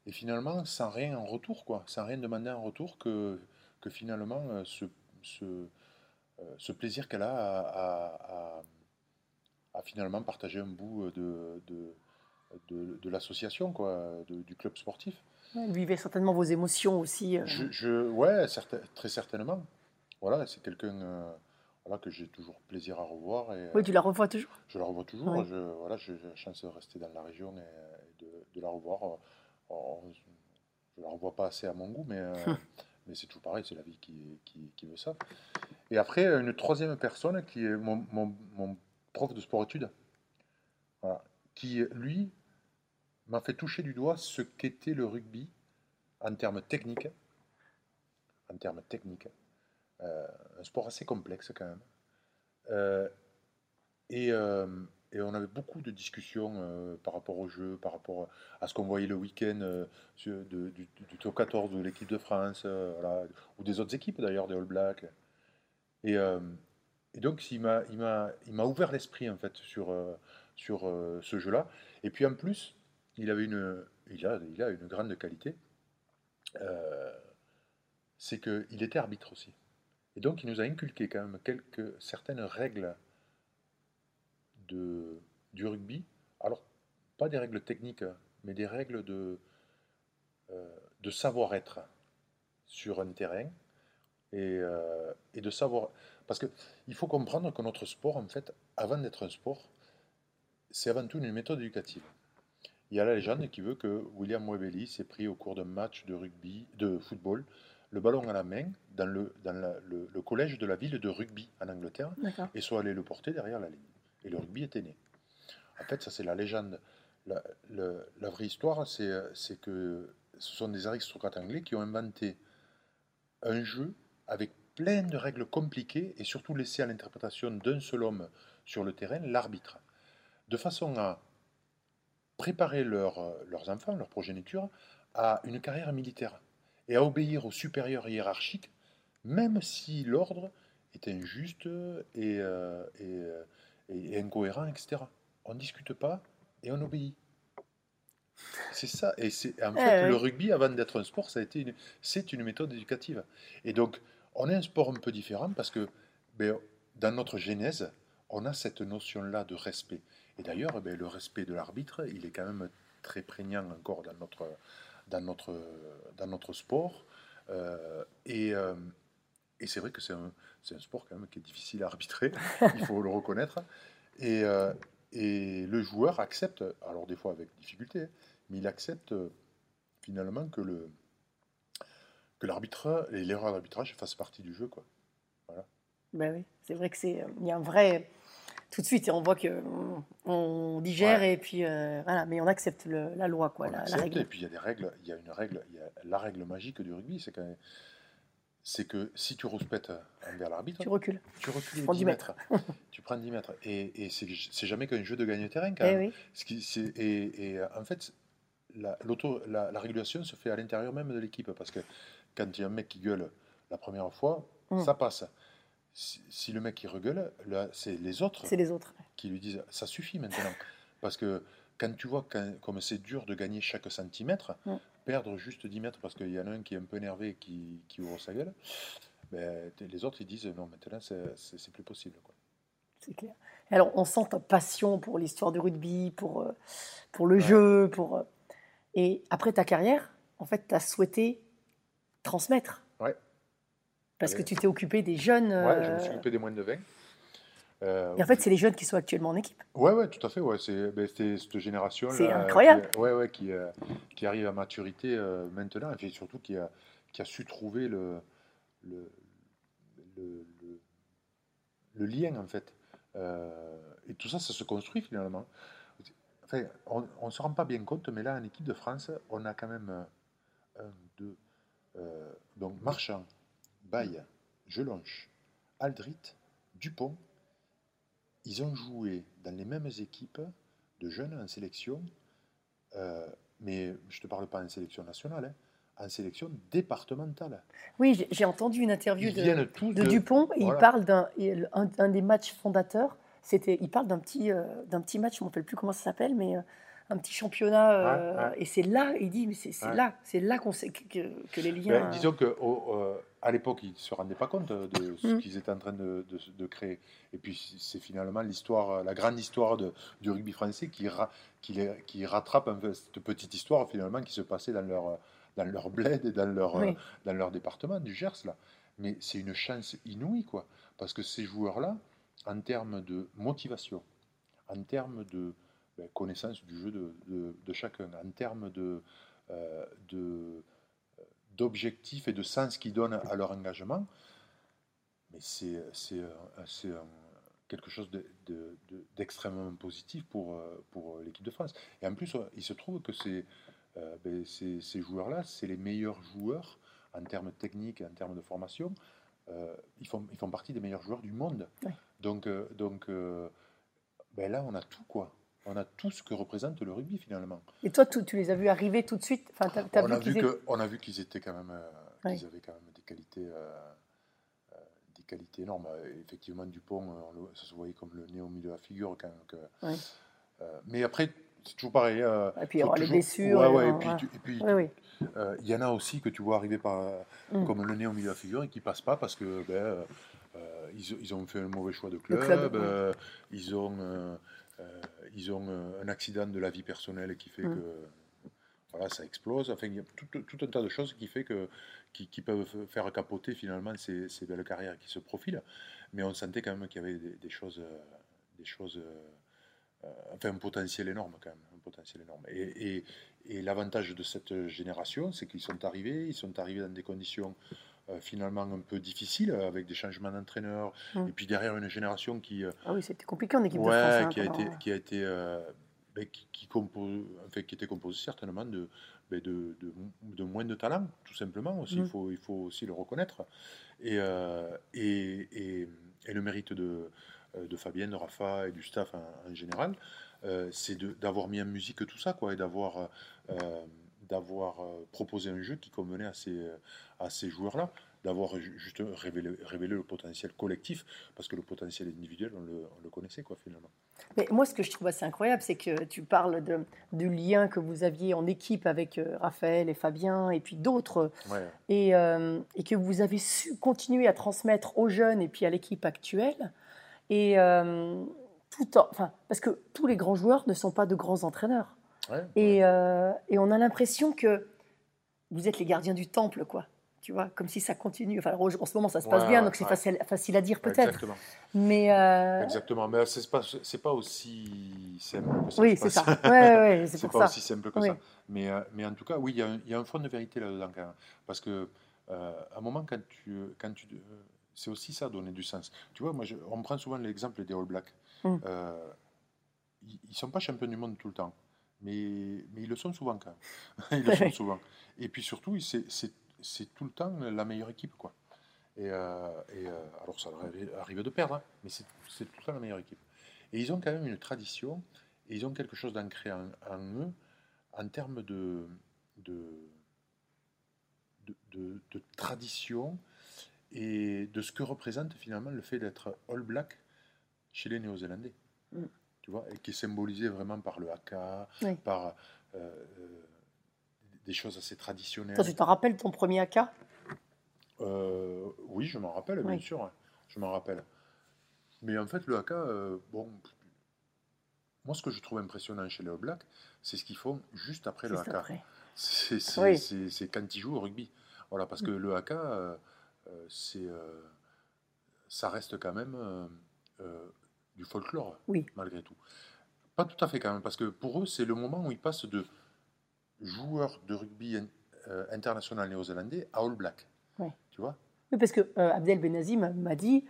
[0.06, 3.38] et finalement sans rien en retour, quoi, sans rien demander en retour, que,
[3.80, 4.86] que finalement ce,
[5.22, 5.66] ce,
[6.58, 8.62] ce plaisir qu'elle a à, à- à-
[9.74, 11.94] à finalement partager un bout de, de,
[12.68, 15.22] de, de l'association, quoi, de- du club sportif.
[15.54, 17.38] Vivez certainement vos émotions aussi.
[17.38, 17.46] euh.
[17.46, 19.62] Je, je- ouais, certain- très certainement.
[20.20, 21.32] Voilà, c'est quelqu'un euh,
[21.84, 23.54] voilà, que j'ai toujours plaisir à revoir.
[23.56, 24.50] Et, Oui, tu la revois toujours.
[24.68, 25.28] Je la revois toujours.
[25.36, 25.44] Oui.
[25.48, 28.68] Je, voilà, j'ai la chance de rester dans la région et, et de, de la
[28.68, 29.00] revoir.
[29.70, 32.34] On- je ne la revois pas assez à mon goût, mais euh,
[33.06, 35.14] Mais c'est toujours pareil, c'est la vie qui, qui, qui veut ça.
[35.90, 38.76] Et après, une troisième personne qui est mon, mon- mon
[39.12, 39.88] prof de sport-études,
[41.02, 41.24] voilà,
[41.54, 42.30] qui, lui,
[43.30, 45.48] m'a fait toucher du doigt ce qu'était le rugby
[46.20, 47.08] en termes techniques.
[48.52, 49.28] En termes techniques.
[50.02, 50.26] Euh,
[50.58, 51.80] un sport assez complexe quand même.
[52.70, 53.08] Euh,
[54.08, 54.66] et, euh,
[55.12, 58.28] et on avait beaucoup de discussions par rapport au jeu, par rapport
[58.60, 63.64] à ce qu'on voyait le week-end du, du top 14 de l'équipe de France, ou
[63.64, 65.04] des autres équipes d'ailleurs, des All Blacks.
[66.04, 66.16] Et,
[67.14, 69.88] donc il m'a, ouvert l'esprit en fait sur,
[70.56, 71.68] ce jeu-là.
[72.04, 72.74] Et puis en plus,
[73.16, 75.54] il avait une, il a, il a une grande qualité,
[76.56, 77.18] euh,
[78.18, 79.52] c'est qu'il était arbitre aussi.
[80.16, 82.94] Et donc il nous a inculqué quand même quelques certaines règles
[84.68, 86.04] du rugby.
[86.40, 86.62] Alors
[87.18, 88.04] pas des règles techniques,
[88.44, 89.38] mais des règles de,
[90.50, 91.80] euh, savoir-être
[92.66, 93.50] sur un terrain
[94.32, 95.90] et, euh, et de savoir.
[96.26, 99.68] Parce qu'il faut comprendre que notre sport, en fait, avant d'être un sport,
[100.70, 102.04] c'est avant tout une méthode éducative.
[102.90, 105.64] Il y a la légende qui veut que William Webeli s'est pris au cours d'un
[105.64, 107.44] match de rugby, de football,
[107.92, 108.64] le ballon à la main
[108.96, 112.10] dans le, dans la- le, le collège de la ville de rugby en Angleterre
[112.54, 113.78] et soit allé le porter derrière la ligne.
[114.24, 114.96] Et le rugby était né.
[115.80, 116.80] En fait, ça c'est la légende.
[117.26, 117.42] La,
[118.20, 122.36] la vraie histoire, c'est c'est que ce sont des aristocrates anglais qui ont inventé
[123.42, 123.92] un jeu
[124.26, 128.28] avec plein de règles compliquées et surtout laissé à l'interprétation d'un seul homme
[128.64, 129.78] sur le terrain, l'arbitre,
[130.48, 131.20] de façon à
[132.40, 133.20] préparer leurs
[133.52, 134.68] leurs enfants, leur progéniture,
[135.14, 136.40] à une carrière militaire
[136.88, 138.70] et à obéir aux supérieurs hiérarchiques,
[139.24, 140.50] même si l'ordre
[140.94, 141.66] est injuste
[142.14, 143.44] et, euh, et, euh,
[143.90, 145.02] et incohérent, etc.
[145.44, 146.22] On ne discute pas
[146.62, 147.14] et on obéit.
[148.72, 149.12] C'est ça.
[149.18, 151.74] Et c'est en Ouais, fait le rugby, avant d'être un sport, ça a été une,
[152.00, 153.22] c'est une méthode éducative.
[153.64, 154.00] Et donc,
[154.34, 155.88] on est un sport un peu différent parce que
[156.38, 156.56] ben,
[156.96, 157.92] dans notre genèse,
[158.30, 160.00] on a cette notion-là de respect.
[160.40, 162.70] Et d'ailleurs, ben, le respect de l'arbitre, il est quand même
[163.02, 164.50] très prégnant encore dans notre,
[165.08, 165.62] dans notre,
[166.16, 167.04] dans notre sport.
[167.50, 168.74] Euh, et euh,
[169.60, 170.32] et c'est vrai que c'est un,
[170.70, 172.32] un sport quand même qui est difficile à arbitrer,
[172.74, 173.58] il faut le reconnaître.
[174.18, 174.72] Et, euh,
[175.12, 178.06] et le joueur accepte, alors des fois avec difficulté,
[178.48, 179.14] mais il accepte
[180.00, 180.90] finalement que le
[182.38, 184.68] que l'arbitre et l'erreur d'arbitrage fassent partie du jeu.
[184.68, 184.86] Quoi.
[186.14, 188.10] Ben oui, c'est vrai que c'est, il y a un vrai,
[188.70, 189.60] tout de suite, on voit que
[190.24, 193.76] on, digère et puis euh, voilà, mais on accepte le- la loi quoi, On la,
[193.78, 194.18] la accepte, règle.
[194.20, 195.90] et puis il y a des règles, il y a une règle, il y a
[196.04, 197.40] la règle magique du rugby, c'est que,
[198.62, 199.90] c'est que si tu rouspètes
[200.32, 201.20] envers l'arbitre, Tu recules.
[201.40, 202.34] tu recules prends 10 10 mètres.
[202.90, 203.54] tu prends 10 mètres.
[203.64, 204.28] Et, et c'est,
[204.66, 206.06] jamais qu'un jeu de gagne-terrain quand Eh même.
[206.08, 206.12] oui.
[206.34, 208.12] Ce qui- c'est- et, et, en fait,
[208.76, 211.50] la, l'auto, la, la régulation se fait à l'intérieur même de l'équipe.
[211.52, 211.80] Parce que
[212.36, 213.30] quand il y a un mec qui gueule
[213.70, 214.84] la première fois, Mm.
[214.84, 215.24] ça passe.
[215.92, 217.32] Si, si le mec il regueule,
[217.72, 218.94] c'est les autres C'est les autres.
[219.16, 220.52] qui lui disent ça suffit maintenant.
[221.00, 221.42] Parce que
[221.78, 224.54] quand tu vois quand- comme c'est dur de gagner chaque centimètre,
[225.06, 227.30] perdre juste 10 mètres parce qu'il y en a un qui est un peu énervé
[227.30, 228.52] et qui, qui ouvre sa gueule,
[229.32, 232.16] ben, les autres ils disent non, maintenant c'est, plus possible.
[232.22, 232.34] Quoi.
[232.98, 233.32] C'est clair.
[233.70, 236.52] Alors, on sent ta passion pour l'histoire du rugby, pour, euh,
[237.12, 237.40] pour le Ouais.
[237.40, 237.88] jeu.
[237.90, 238.22] Pour, euh,
[238.94, 241.40] et après ta carrière, en fait, tu as souhaité
[242.22, 242.82] transmettre.
[244.20, 245.46] Parce que tu t'es occupé des jeunes.
[245.46, 246.76] Ouais, je me euh, suis occupé des moins de 20.
[247.82, 249.60] Euh, et en fait, c'est les jeunes qui sont actuellement en équipe.
[249.74, 250.40] Ouais, ouais, tout à fait.
[250.40, 252.10] Ouais, c'est ben, cette génération.
[252.10, 252.90] C'est incroyable.
[252.90, 253.70] Qui, ouais, ouais, qui, euh,
[254.14, 256.68] qui arrive à maturité euh, maintenant, et puis surtout qui a,
[257.12, 258.20] qui a su trouver le,
[258.86, 259.10] le,
[260.18, 260.80] le, le-
[261.94, 262.72] le lien, en fait.
[264.06, 265.46] Et tout ça, ça se construit finalement.
[266.44, 269.44] Enfin, on ne se rend pas bien compte, mais là, en équipe de France, on
[269.46, 270.04] a quand même
[270.78, 270.84] un,
[271.16, 271.36] deux,
[272.56, 273.24] donc Marchand,
[273.90, 274.22] Baye,
[274.68, 275.28] Gelonche,
[275.78, 276.34] Aldrit,
[276.74, 277.16] Dupont,
[278.44, 280.40] ils ont joué dans les mêmes équipes
[281.00, 282.02] de jeunes en sélection,
[282.96, 283.26] euh,
[283.60, 285.44] mais je ne te parle pas en sélection nationale,
[285.98, 287.62] hein, en sélection départementale.
[287.98, 290.78] Oui, j'ai- entendu une interview de, Dupont et voilà.
[290.78, 291.28] il parle d'un
[291.72, 293.16] un, un des matchs fondateurs.
[293.42, 295.92] C'était, il parle d'un petit, euh, d'un petit match, je ne me rappelle plus comment
[295.92, 296.60] ça s'appelle, mais euh,
[297.10, 297.92] un petit championnat.
[297.92, 298.62] euh, Ouais, ouais.
[298.62, 299.94] Et c'est là, il dit, mais c'est Ouais.
[299.94, 302.10] là, c'est là qu'on sait que, que- que les Ben, liens.
[302.10, 302.32] disons
[303.42, 305.38] qu'à l'époque, ils ne se rendaient pas compte de ce Mm.
[305.40, 306.98] qu'ils étaient en train de, de- de créer.
[307.32, 311.30] Et puis, c'est finalement l'histoire, la grande histoire de- du rugby français qui, ra-
[311.60, 315.18] qui, les- qui rattrape un peu cette petite histoire finalement qui se passait dans leur,
[315.56, 316.94] dans leur bled et dans leur, Oui.
[317.24, 318.44] dans leur département du Gers.
[318.44, 318.56] Là.
[318.98, 320.66] Mais c'est une chance inouïe, quoi.
[320.98, 321.96] Parce que ces joueurs-là,
[322.46, 324.02] en termes de motivation,
[324.68, 325.54] en termes de
[325.98, 329.02] ben, connaissance du jeu de, de- de chacun, en termes de,
[329.50, 330.62] euh, de,
[331.60, 334.06] d'objectifs et de sens qu'ils donnent à leur engagement.
[335.30, 336.34] Mais c'est c'est, euh,
[336.66, 337.00] c'est, euh,
[337.68, 341.72] quelque chose de- de- de- d'extrêmement positif pour, euh, pour l'équipe de France.
[342.02, 343.44] Et en plus, euh, il se trouve que ces,
[343.96, 346.78] euh, ben, ces, ces joueurs-là, c'est les meilleurs joueurs
[347.12, 348.92] en termes techniques en termes de formation.
[349.48, 351.68] Euh, ils, font, ils font partie des meilleurs joueurs du monde.
[351.84, 351.94] Ouais.
[352.20, 353.48] Donc, euh, donc euh,
[354.36, 355.26] ben là, on a tout, quoi.
[355.66, 357.62] On a tout ce que représente le rugby, finalement.
[357.82, 359.46] Et toi, tu, tu les as vus arriver tout de suite?
[359.58, 361.90] Enfin, on, a vu qu'ils que, on a vu qu'ils étaient quand même, euh,
[362.24, 362.36] Ouais.
[362.36, 363.70] qu'ils avaient quand même des qualités, euh,
[364.72, 364.76] euh,
[365.16, 365.86] des qualités énormes.
[366.26, 369.16] Effectivement, Dupont, on le- ça se voyait comme le nez au milieu de la figure.
[369.20, 369.56] Quand, que-
[369.86, 369.96] Ouais.
[370.62, 371.30] euh, mais après,
[371.66, 372.22] c'est toujours pareil.
[372.22, 374.16] euh, Et puis, il y aura les blessures, Ouais, et ouais, et on- puis, ouais.
[374.16, 374.88] tu- et puis, Oui, oui.
[375.36, 377.12] euh, il y en a aussi que tu vois arriver par,
[377.52, 377.66] Mm.
[377.66, 379.74] comme le nez au milieu de la figure et qui passent pas parce que ben,
[380.56, 383.14] euh, ils, ils ont fait un mauvais choix de club,
[383.50, 384.38] ils ont,
[385.34, 387.74] ils ont euh, un accident de la vie personnelle qui fait Mm.
[387.74, 387.94] que
[388.92, 389.70] voilà, ça explose.
[389.70, 391.68] Enfin, il y a tout, tout un tas de choses qui, fait que,
[392.12, 395.62] qui, qui peuvent faire capoter finalement ces, ces belles carrières qui se profilent.
[396.12, 397.80] Mais on sentait quand même qu'il y avait des, des choses,
[398.58, 402.42] des choses euh, euh, enfin un potentiel énorme quand même, un potentiel énorme.
[402.48, 403.04] Et, et-
[403.46, 407.54] et l'avantage de cette génération, c'est qu'ils sont arrivés, ils sont arrivés dans des conditions
[408.20, 411.28] finalement un peu difficiles, avec des changements d'entraîneurs, Mm.
[411.28, 414.00] et puis derrière une génération qui, euh, Ah oui, c'était compliqué en équipe ouais, de
[414.00, 414.24] France.
[414.24, 415.60] hein, qui a été, qui a été, euh,
[416.14, 418.88] ben, qui, qui compose, enfin, qui était composé certainement de,
[419.30, 419.92] ben, de, de,
[420.22, 422.00] de moins de talent, tout simplement aussi.
[422.00, 422.02] Mm.
[422.04, 423.44] Il faut, il faut aussi le reconnaître.
[424.00, 425.88] Et, euh, et, et,
[426.26, 427.10] et le mérite de,
[427.56, 429.94] euh, de Fabienne, de Rafa et du staff en, en général,
[430.44, 433.10] euh, c'est d'avoir mis en musique tout ça, quoi, et d'avoir
[433.50, 433.84] euh,
[434.30, 436.68] d'avoir euh, proposé un jeu qui convenait à ces,
[437.18, 437.90] à ces joueurs-là,
[438.24, 441.04] d'avoir ju- juste révélé, révélé le potentiel collectif,
[441.34, 443.88] parce que le potentiel individuel, on le, on le connaissait, quoi, finalement.
[444.36, 447.66] Mais moi, ce que je trouve assez incroyable, c'est que tu parles de, du lien
[447.68, 451.66] que vous aviez en équipe avec euh, Raphaël et Fabien et puis d'autres, Ouais.
[451.88, 455.70] et, euh, et que vous avez su continuer à transmettre aux jeunes et puis à
[455.70, 456.72] l'équipe actuelle.
[457.30, 458.22] Et euh,
[458.70, 461.96] tout en, enfin, parce que tous les grands joueurs ne sont pas de grands entraîneurs.
[462.30, 464.66] Ouais, Et, euh, et on a l'impression que
[465.50, 466.86] vous êtes les gardiens du temple, quoi.
[467.20, 468.38] Tu vois, comme si ça continue.
[468.38, 471.00] Enfin, en ce moment, ça se passe bien, donc c'est facile, facile à dire peut-être.
[471.00, 471.34] Exactement.
[471.74, 473.08] Mais euh, Exactement.
[473.08, 473.60] Mais c'est pas,
[474.02, 475.82] pas aussi simple que ça.
[475.82, 476.24] oui, c'est ça.
[476.44, 477.44] Ouais, c'est pas ça.
[477.44, 478.16] aussi simple que ça.
[478.48, 480.04] Mais, euh, mais en tout cas, oui, il y, a un- il y a un
[480.04, 480.90] fond de vérité là-dedans.
[481.46, 481.88] Parce que,
[482.30, 483.58] euh, à un moment, quand tu.
[483.78, 484.06] Quand tu
[484.74, 485.92] c'est aussi ça, donner du sens.
[486.14, 488.14] Tu vois, moi, je- on prend souvent l'exemple des All Blacks.
[488.44, 488.56] Mm.
[488.64, 489.08] Euh,
[490.08, 491.52] ils ne sont pas champions du monde tout le temps.
[492.02, 494.20] Mais, mais ils le sont souvent quand même.
[494.22, 494.80] ils le sont souvent.
[495.18, 496.04] Et puis surtout, c'est,
[496.94, 498.16] tout le temps la meilleure équipe.
[498.16, 498.34] Quoi.
[498.96, 500.60] Et, euh, et, euh, alors, ça leur
[501.24, 503.18] de perdre, hein, mais c'est, c'est tout le temps la meilleure équipe.
[503.72, 505.02] Et ils ont quand même une tradition,
[505.48, 507.32] et ils ont quelque chose d'ancré en, en eux,
[507.92, 508.86] en termes de,
[509.38, 509.64] de,
[511.46, 513.18] de, de- de tradition
[513.92, 516.98] et de ce que représente finalement le fait d'être All Black
[517.72, 518.52] chez les Néo-Zélandais.
[518.92, 519.04] Mm.
[519.42, 521.96] Tu vois, et qui est symbolisé vraiment par le haka, Oui.
[521.96, 522.30] par euh,
[522.76, 523.42] euh,
[524.46, 525.56] des choses assez traditionnelles.
[525.56, 526.78] Toi, tu t'en rappelles ton premier AK
[528.00, 529.80] Euh, oui, je m'en rappelle, bien Oui.
[529.80, 530.02] sûr.
[530.02, 530.12] hein.
[530.48, 531.04] Je m'en rappelle.
[532.02, 533.50] Mais en fait, le haka, euh, bon,
[535.04, 536.64] moi, ce que je trouve impressionnant chez les All Blacks,
[537.02, 538.62] c'est ce qu'ils font juste après le haka.
[539.14, 540.48] C'est Oui.
[540.52, 541.30] quand ils jouent au rugby.
[541.70, 542.98] Voilà, parce que le haka,
[543.68, 544.06] c'est,
[545.48, 546.34] ça reste quand même
[547.20, 547.48] euh,
[548.00, 548.86] du folklore, Oui.
[548.96, 549.34] malgré tout.
[550.16, 552.18] Pas tout à fait quand même, parce que pour eux, c'est le moment où ils
[552.18, 552.64] passent de
[553.60, 554.76] joueurs de rugby
[555.28, 557.26] euh, international néo-zélandais à All Black.
[557.58, 557.72] Ouais.
[557.90, 558.16] Tu vois?
[558.52, 560.46] Oui, parce que euh, Abdel Benazi m'a dit,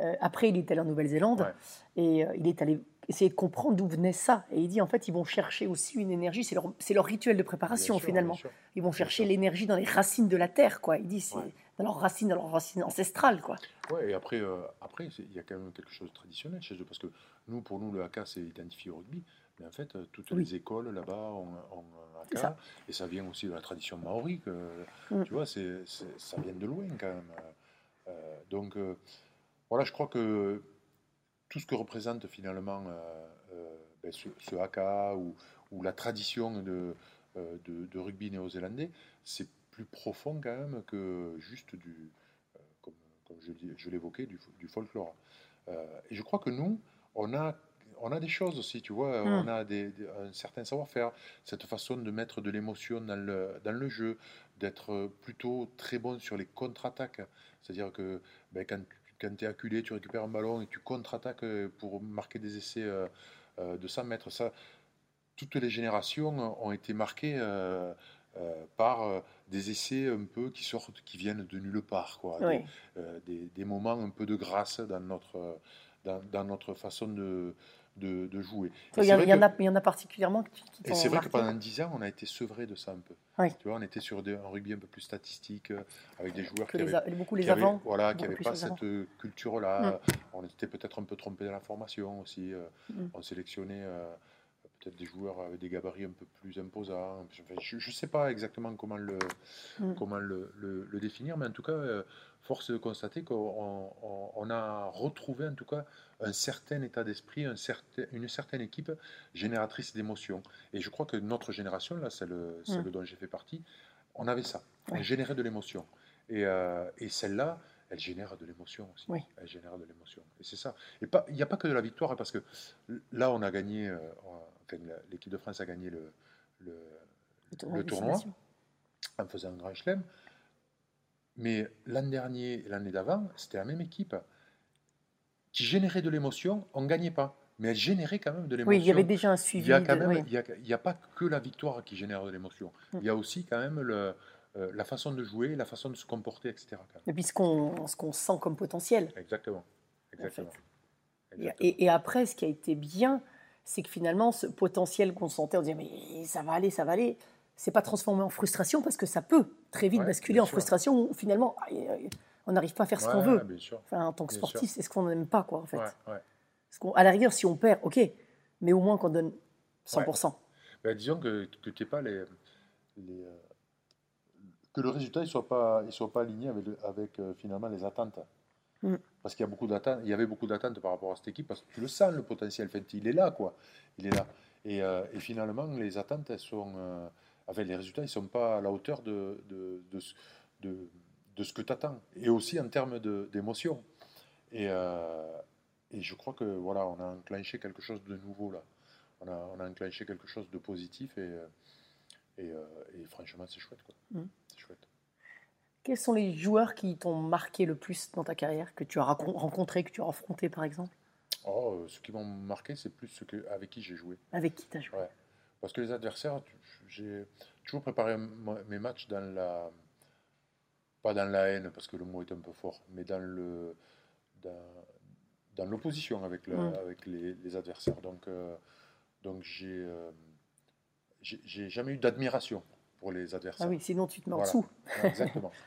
[0.00, 1.54] euh, après il est allé en Nouvelle-Zélande, Ouais.
[1.96, 4.44] et il est allé essayer de comprendre d'où venait ça.
[4.50, 6.54] Et il dit, en fait, ils vont chercher aussi une énergie, c'est
[6.94, 8.34] leur, rituel de préparation Bien finalement.
[8.34, 8.50] sûr.
[8.74, 10.98] Ils vont chercher l'énergie dans les racines de la terre, quoi.
[10.98, 11.54] Il dit, c'est Ouais.
[11.78, 13.56] Dans leurs racines, dans leurs racines ancestrales, quoi.
[13.90, 16.74] Ouais, et après, euh, après il y a quand même quelque chose de traditionnel chez
[16.74, 17.06] eux, parce que
[17.48, 19.22] nous, pour nous, le haka, c'est identifié au rugby.
[19.60, 20.44] Mais en fait, euh, toutes Oui.
[20.44, 21.84] les écoles là-bas ont, ont
[22.16, 22.56] un haka, ça.
[22.88, 24.38] et ça vient aussi de la tradition maori.
[24.40, 24.50] Que,
[25.10, 25.24] Mm.
[25.24, 27.32] Tu vois, c'est, ça vient de loin quand même.
[28.08, 28.94] Euh, donc, euh,
[29.70, 30.62] voilà, je crois que
[31.48, 35.34] tout ce que représente finalement euh, euh, ben, ce, ce haka ou,
[35.72, 36.94] ou la tradition de,
[37.36, 38.90] euh, de, de rugby néo-zélandais,
[39.24, 39.48] c'est
[39.78, 42.10] plus profond quand même que juste du,
[42.56, 42.94] euh, comme,
[43.26, 43.36] comme
[43.76, 45.14] je, l'évoquais, du, du folklore.
[45.68, 46.80] Euh, et je crois que nous,
[47.14, 47.54] on a,
[48.00, 49.26] on a des choses aussi, tu vois, Mm.
[49.28, 51.12] on a des, des- un certain savoir-faire,
[51.44, 54.18] cette façon de mettre de l'émotion dans le, dans le jeu,
[54.58, 57.20] d'être plutôt très bon sur les contre-attaques.
[57.62, 58.20] C'est-à-dire que
[58.50, 58.80] ben, quand,
[59.20, 62.56] quand tu es acculé, tu récupères un ballon et tu contre-attaques euh, pour marquer des
[62.56, 63.06] essais euh,
[63.76, 64.30] de 100 mètres.
[64.30, 64.52] Ça,
[65.36, 66.30] toutes les générations
[66.66, 67.94] ont été marquées euh,
[68.38, 72.38] euh, par euh, des essais un peu qui sortent, qui viennent de nulle part, quoi.
[72.40, 72.58] Oui.
[72.58, 72.64] Des,
[73.02, 75.58] euh, des- des moments un peu de grâce dans notre,
[76.04, 77.54] dans, dans notre façon de,
[77.96, 78.70] de, de jouer.
[78.96, 79.22] Il y, en- a,
[79.58, 82.00] il y en a particulièrement qui, qui et c'est vrai que pendant 10 ans, on
[82.02, 83.14] a été sevré de ça un peu.
[83.40, 83.48] Oui.
[83.60, 85.72] Tu vois, on était sur des- un rugby un peu plus statistique,
[86.20, 87.80] avec des joueurs Que qui les avaient, a- beaucoup les qui avaient- avants.
[87.84, 88.84] voilà, qui n'avaient pas cette
[89.18, 90.00] culture-là.
[90.32, 92.52] On était peut-être un peu trompé dans la formation aussi.
[92.90, 93.06] Mm.
[93.14, 94.12] On sélectionnait euh,
[94.88, 97.20] peut-être des joueurs avec des gabarits un peu plus imposants.
[97.24, 99.18] Enfin, je ne sais pas exactement comment le,
[99.80, 99.94] Mm.
[99.94, 102.02] comment le, le- le définir, mais en tout cas, euh,
[102.42, 105.84] force est de constater qu'on on- on a retrouvé en tout cas
[106.20, 108.90] un certain état d'esprit, un certain- une certaine équipe
[109.34, 110.42] génératrice d'émotions.
[110.72, 112.34] Et je crois que notre génération, là, celle,
[112.64, 113.62] celle dont j'ai fait partie,
[114.14, 114.62] on avait ça.
[114.88, 114.96] On Mm.
[114.98, 115.02] Ouais.
[115.02, 115.86] générait de l'émotion.
[116.30, 117.58] Et, euh, et celle-là,
[117.90, 119.06] elle génère de l'émotion aussi.
[119.08, 119.20] Oui.
[119.38, 120.22] Elle génère de l'émotion.
[120.40, 120.74] Et c'est ça.
[121.00, 122.42] Et il n'y a pas que de la victoire, hein, parce que
[123.12, 123.96] là, on a gagné, euh,
[124.72, 126.12] enfin, l'équipe de France a gagné le,
[126.60, 126.76] le,
[127.50, 128.20] Le tournoi le tournoi
[129.18, 130.02] en faisant un grand chelem.
[131.36, 134.16] Mais l'an dernier et l'année d'avant, c'était la même équipe
[135.52, 136.66] qui générait de l'émotion.
[136.74, 138.76] On ne gagnait pas, mais elle générait quand même de l'émotion.
[138.78, 139.72] Oui, il y avait déjà un Il suivi.
[139.72, 140.22] a de- oui.
[140.26, 142.72] il y a, pas que la victoire qui génère de l'émotion.
[142.92, 142.98] Mm.
[143.00, 144.14] Il y a aussi quand même le,
[144.56, 146.70] euh, la façon de jouer, la façon de se comporter, etc.
[146.72, 147.02] quand même.
[147.06, 149.12] Et puis ce qu'on ce qu'on sent comme potentiel.
[149.16, 149.64] Exactement.
[150.12, 150.50] Exactement.
[151.30, 151.68] Et, Exactement.
[151.68, 153.22] et- et après, ce qui a été bien,
[153.68, 156.92] c'est que finalement, ce potentiel qu'on sentait, on disait, mais ça va aller, ça va
[156.92, 157.18] aller,
[157.54, 160.52] c'est pas transformé en frustration parce que ça peut très vite Ouais, basculer en sûr.
[160.52, 161.54] frustration où finalement,
[162.46, 163.46] on n'arrive pas à faire ce qu'on veut.
[163.84, 165.76] Enfin, en tant que sportif, c'est ce qu'on n'aime pas, quoi, en fait.
[165.76, 168.00] Ouais, à la rigueur, si on perd, ok,
[168.62, 169.32] mais au moins qu'on donne
[169.86, 170.32] 100%.
[170.82, 172.24] Ben, disons que, que t'aies pas les,
[172.96, 173.36] les, euh,
[174.72, 176.48] que le résultat ne soit pas, il soit pas aligné
[176.84, 178.18] avec euh, finalement les attentes.
[178.82, 178.96] Mm.
[179.22, 181.28] Parce qu'il y a beaucoup d'attentes, il y avait beaucoup d'attentes par rapport à cette
[181.28, 182.70] équipe parce que tu le sens le potentiel.
[182.92, 183.56] Il est là quoi,
[183.98, 184.26] il est là.
[184.64, 187.08] Et, euh, et finalement les attentes elles sont, euh,
[187.46, 190.14] enfin les résultats ils sont pas à la hauteur de de, de, ce-
[190.60, 190.88] de,
[191.36, 192.00] de ce que tu attends.
[192.16, 192.98] Et aussi en termes
[193.30, 193.82] d'émotion.
[194.52, 195.38] Et, euh,
[195.90, 198.62] et je crois que voilà, on a enclenché quelque chose de nouveau là.
[199.20, 201.38] On a, on a enclenché quelque chose de positif et,
[202.38, 202.64] et, euh,
[202.94, 203.82] et franchement, c'est chouette.
[203.82, 203.94] Quoi.
[204.12, 204.28] Mm.
[204.46, 204.86] C'est chouette.
[205.88, 209.04] Quels sont les joueurs qui t'ont marqué le plus dans ta carrière, que tu as
[209.04, 210.94] rencontrés, que tu as affrontés, par exemple?
[211.46, 214.18] Oh, euh, ceux qui m'ont marqué, c'est plus ceux que, avec qui j'ai joué.
[214.32, 214.98] Avec qui tu as joué?
[214.98, 215.08] Ouais.
[215.62, 216.42] Parce que les adversaires,
[216.88, 217.24] j'ai
[217.64, 218.18] toujours préparé
[218.66, 219.70] mes matchs dans la.
[221.00, 223.74] Pas dans la haine, parce que le mot est un peu fort, mais dans le.
[224.42, 224.84] Dans,
[225.56, 226.74] dans l'opposition avec, le- Mm.
[226.74, 228.02] avec les, les adversaires.
[228.02, 228.54] Donc, euh,
[229.22, 229.68] donc j'ai.
[229.68, 230.10] euh,
[231.22, 232.62] j'ai j'ai jamais eu d'admiration
[233.00, 233.66] pour les adversaires.
[233.66, 234.48] Ah oui, sinon tu te mets en Voilà.
[234.52, 234.66] dessous.
[235.04, 235.50] Exactement.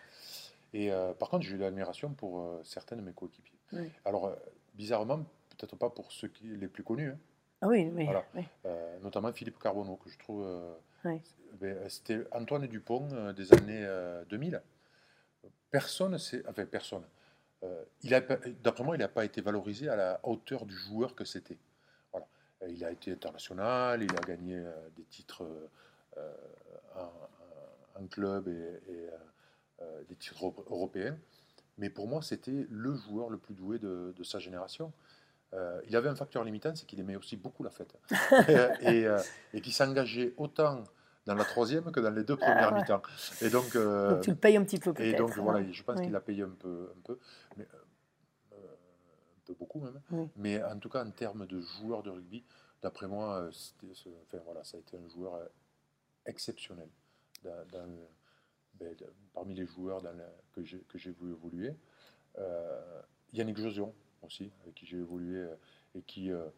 [0.73, 3.59] Et euh, par contre, j'ai eu de l'admiration pour euh, certains de mes coéquipiers.
[3.73, 3.91] Oui.
[4.05, 4.35] Alors, euh,
[4.73, 5.19] bizarrement,
[5.49, 7.17] peut-être pas pour ceux qui, les plus connus, hein,
[7.61, 8.23] Ah oui, Voilà.
[8.35, 8.43] oui.
[8.65, 10.47] euh, notamment Philippe Carbonneau, que je trouve.
[11.05, 11.19] Oui.
[11.59, 14.61] ben, C'était Antoine Dupont des années euh, 2000.
[15.69, 16.47] Personne, c'est.
[16.47, 17.03] Enfin, personne.
[18.01, 21.23] Il a, d'après moi, il n'a pas été valorisé à la hauteur du joueur que
[21.25, 21.59] c'était.
[22.11, 22.25] Voilà.
[22.67, 24.59] Il a été international, il a gagné
[24.97, 25.45] des titres
[26.95, 27.11] en,
[28.01, 29.09] en club et, et,
[29.81, 31.17] euh, des titres euro- européens.
[31.77, 34.93] Mais pour moi, c'était le joueur le plus doué de, de sa génération.
[35.53, 37.93] Euh, il avait un facteur limitant, c'est qu'il aimait aussi beaucoup la fête.
[38.47, 38.53] et
[39.01, 39.19] et, euh,
[39.53, 40.83] et qu'il s'engageait autant
[41.25, 42.79] dans la troisième que dans les deux premières Ah ouais.
[42.81, 43.01] mi-temps.
[43.41, 45.17] Et donc, euh, Donc tu le payes un petit peu et peut-être.
[45.17, 45.41] donc hein.
[45.41, 46.05] voilà, je pense Oui.
[46.05, 47.19] qu'il a payé un peu, un peu,
[47.57, 47.65] mais
[48.51, 48.57] un
[49.45, 50.01] peu beaucoup même.
[50.11, 50.29] Oui.
[50.35, 52.43] Mais en tout cas, en termes de joueur de rugby,
[52.81, 55.39] d'après moi, enfin voilà, ça a été un joueur
[56.25, 56.89] exceptionnel
[57.43, 58.07] dans- dans le-
[58.81, 58.95] ben,
[59.33, 61.73] parmi les joueurs dans la- que j'ai vu évoluer.
[62.37, 63.01] Euh,
[63.33, 65.55] Yannick Josion aussi, avec qui j'ai évolué euh,
[65.95, 66.49] et qui, euh,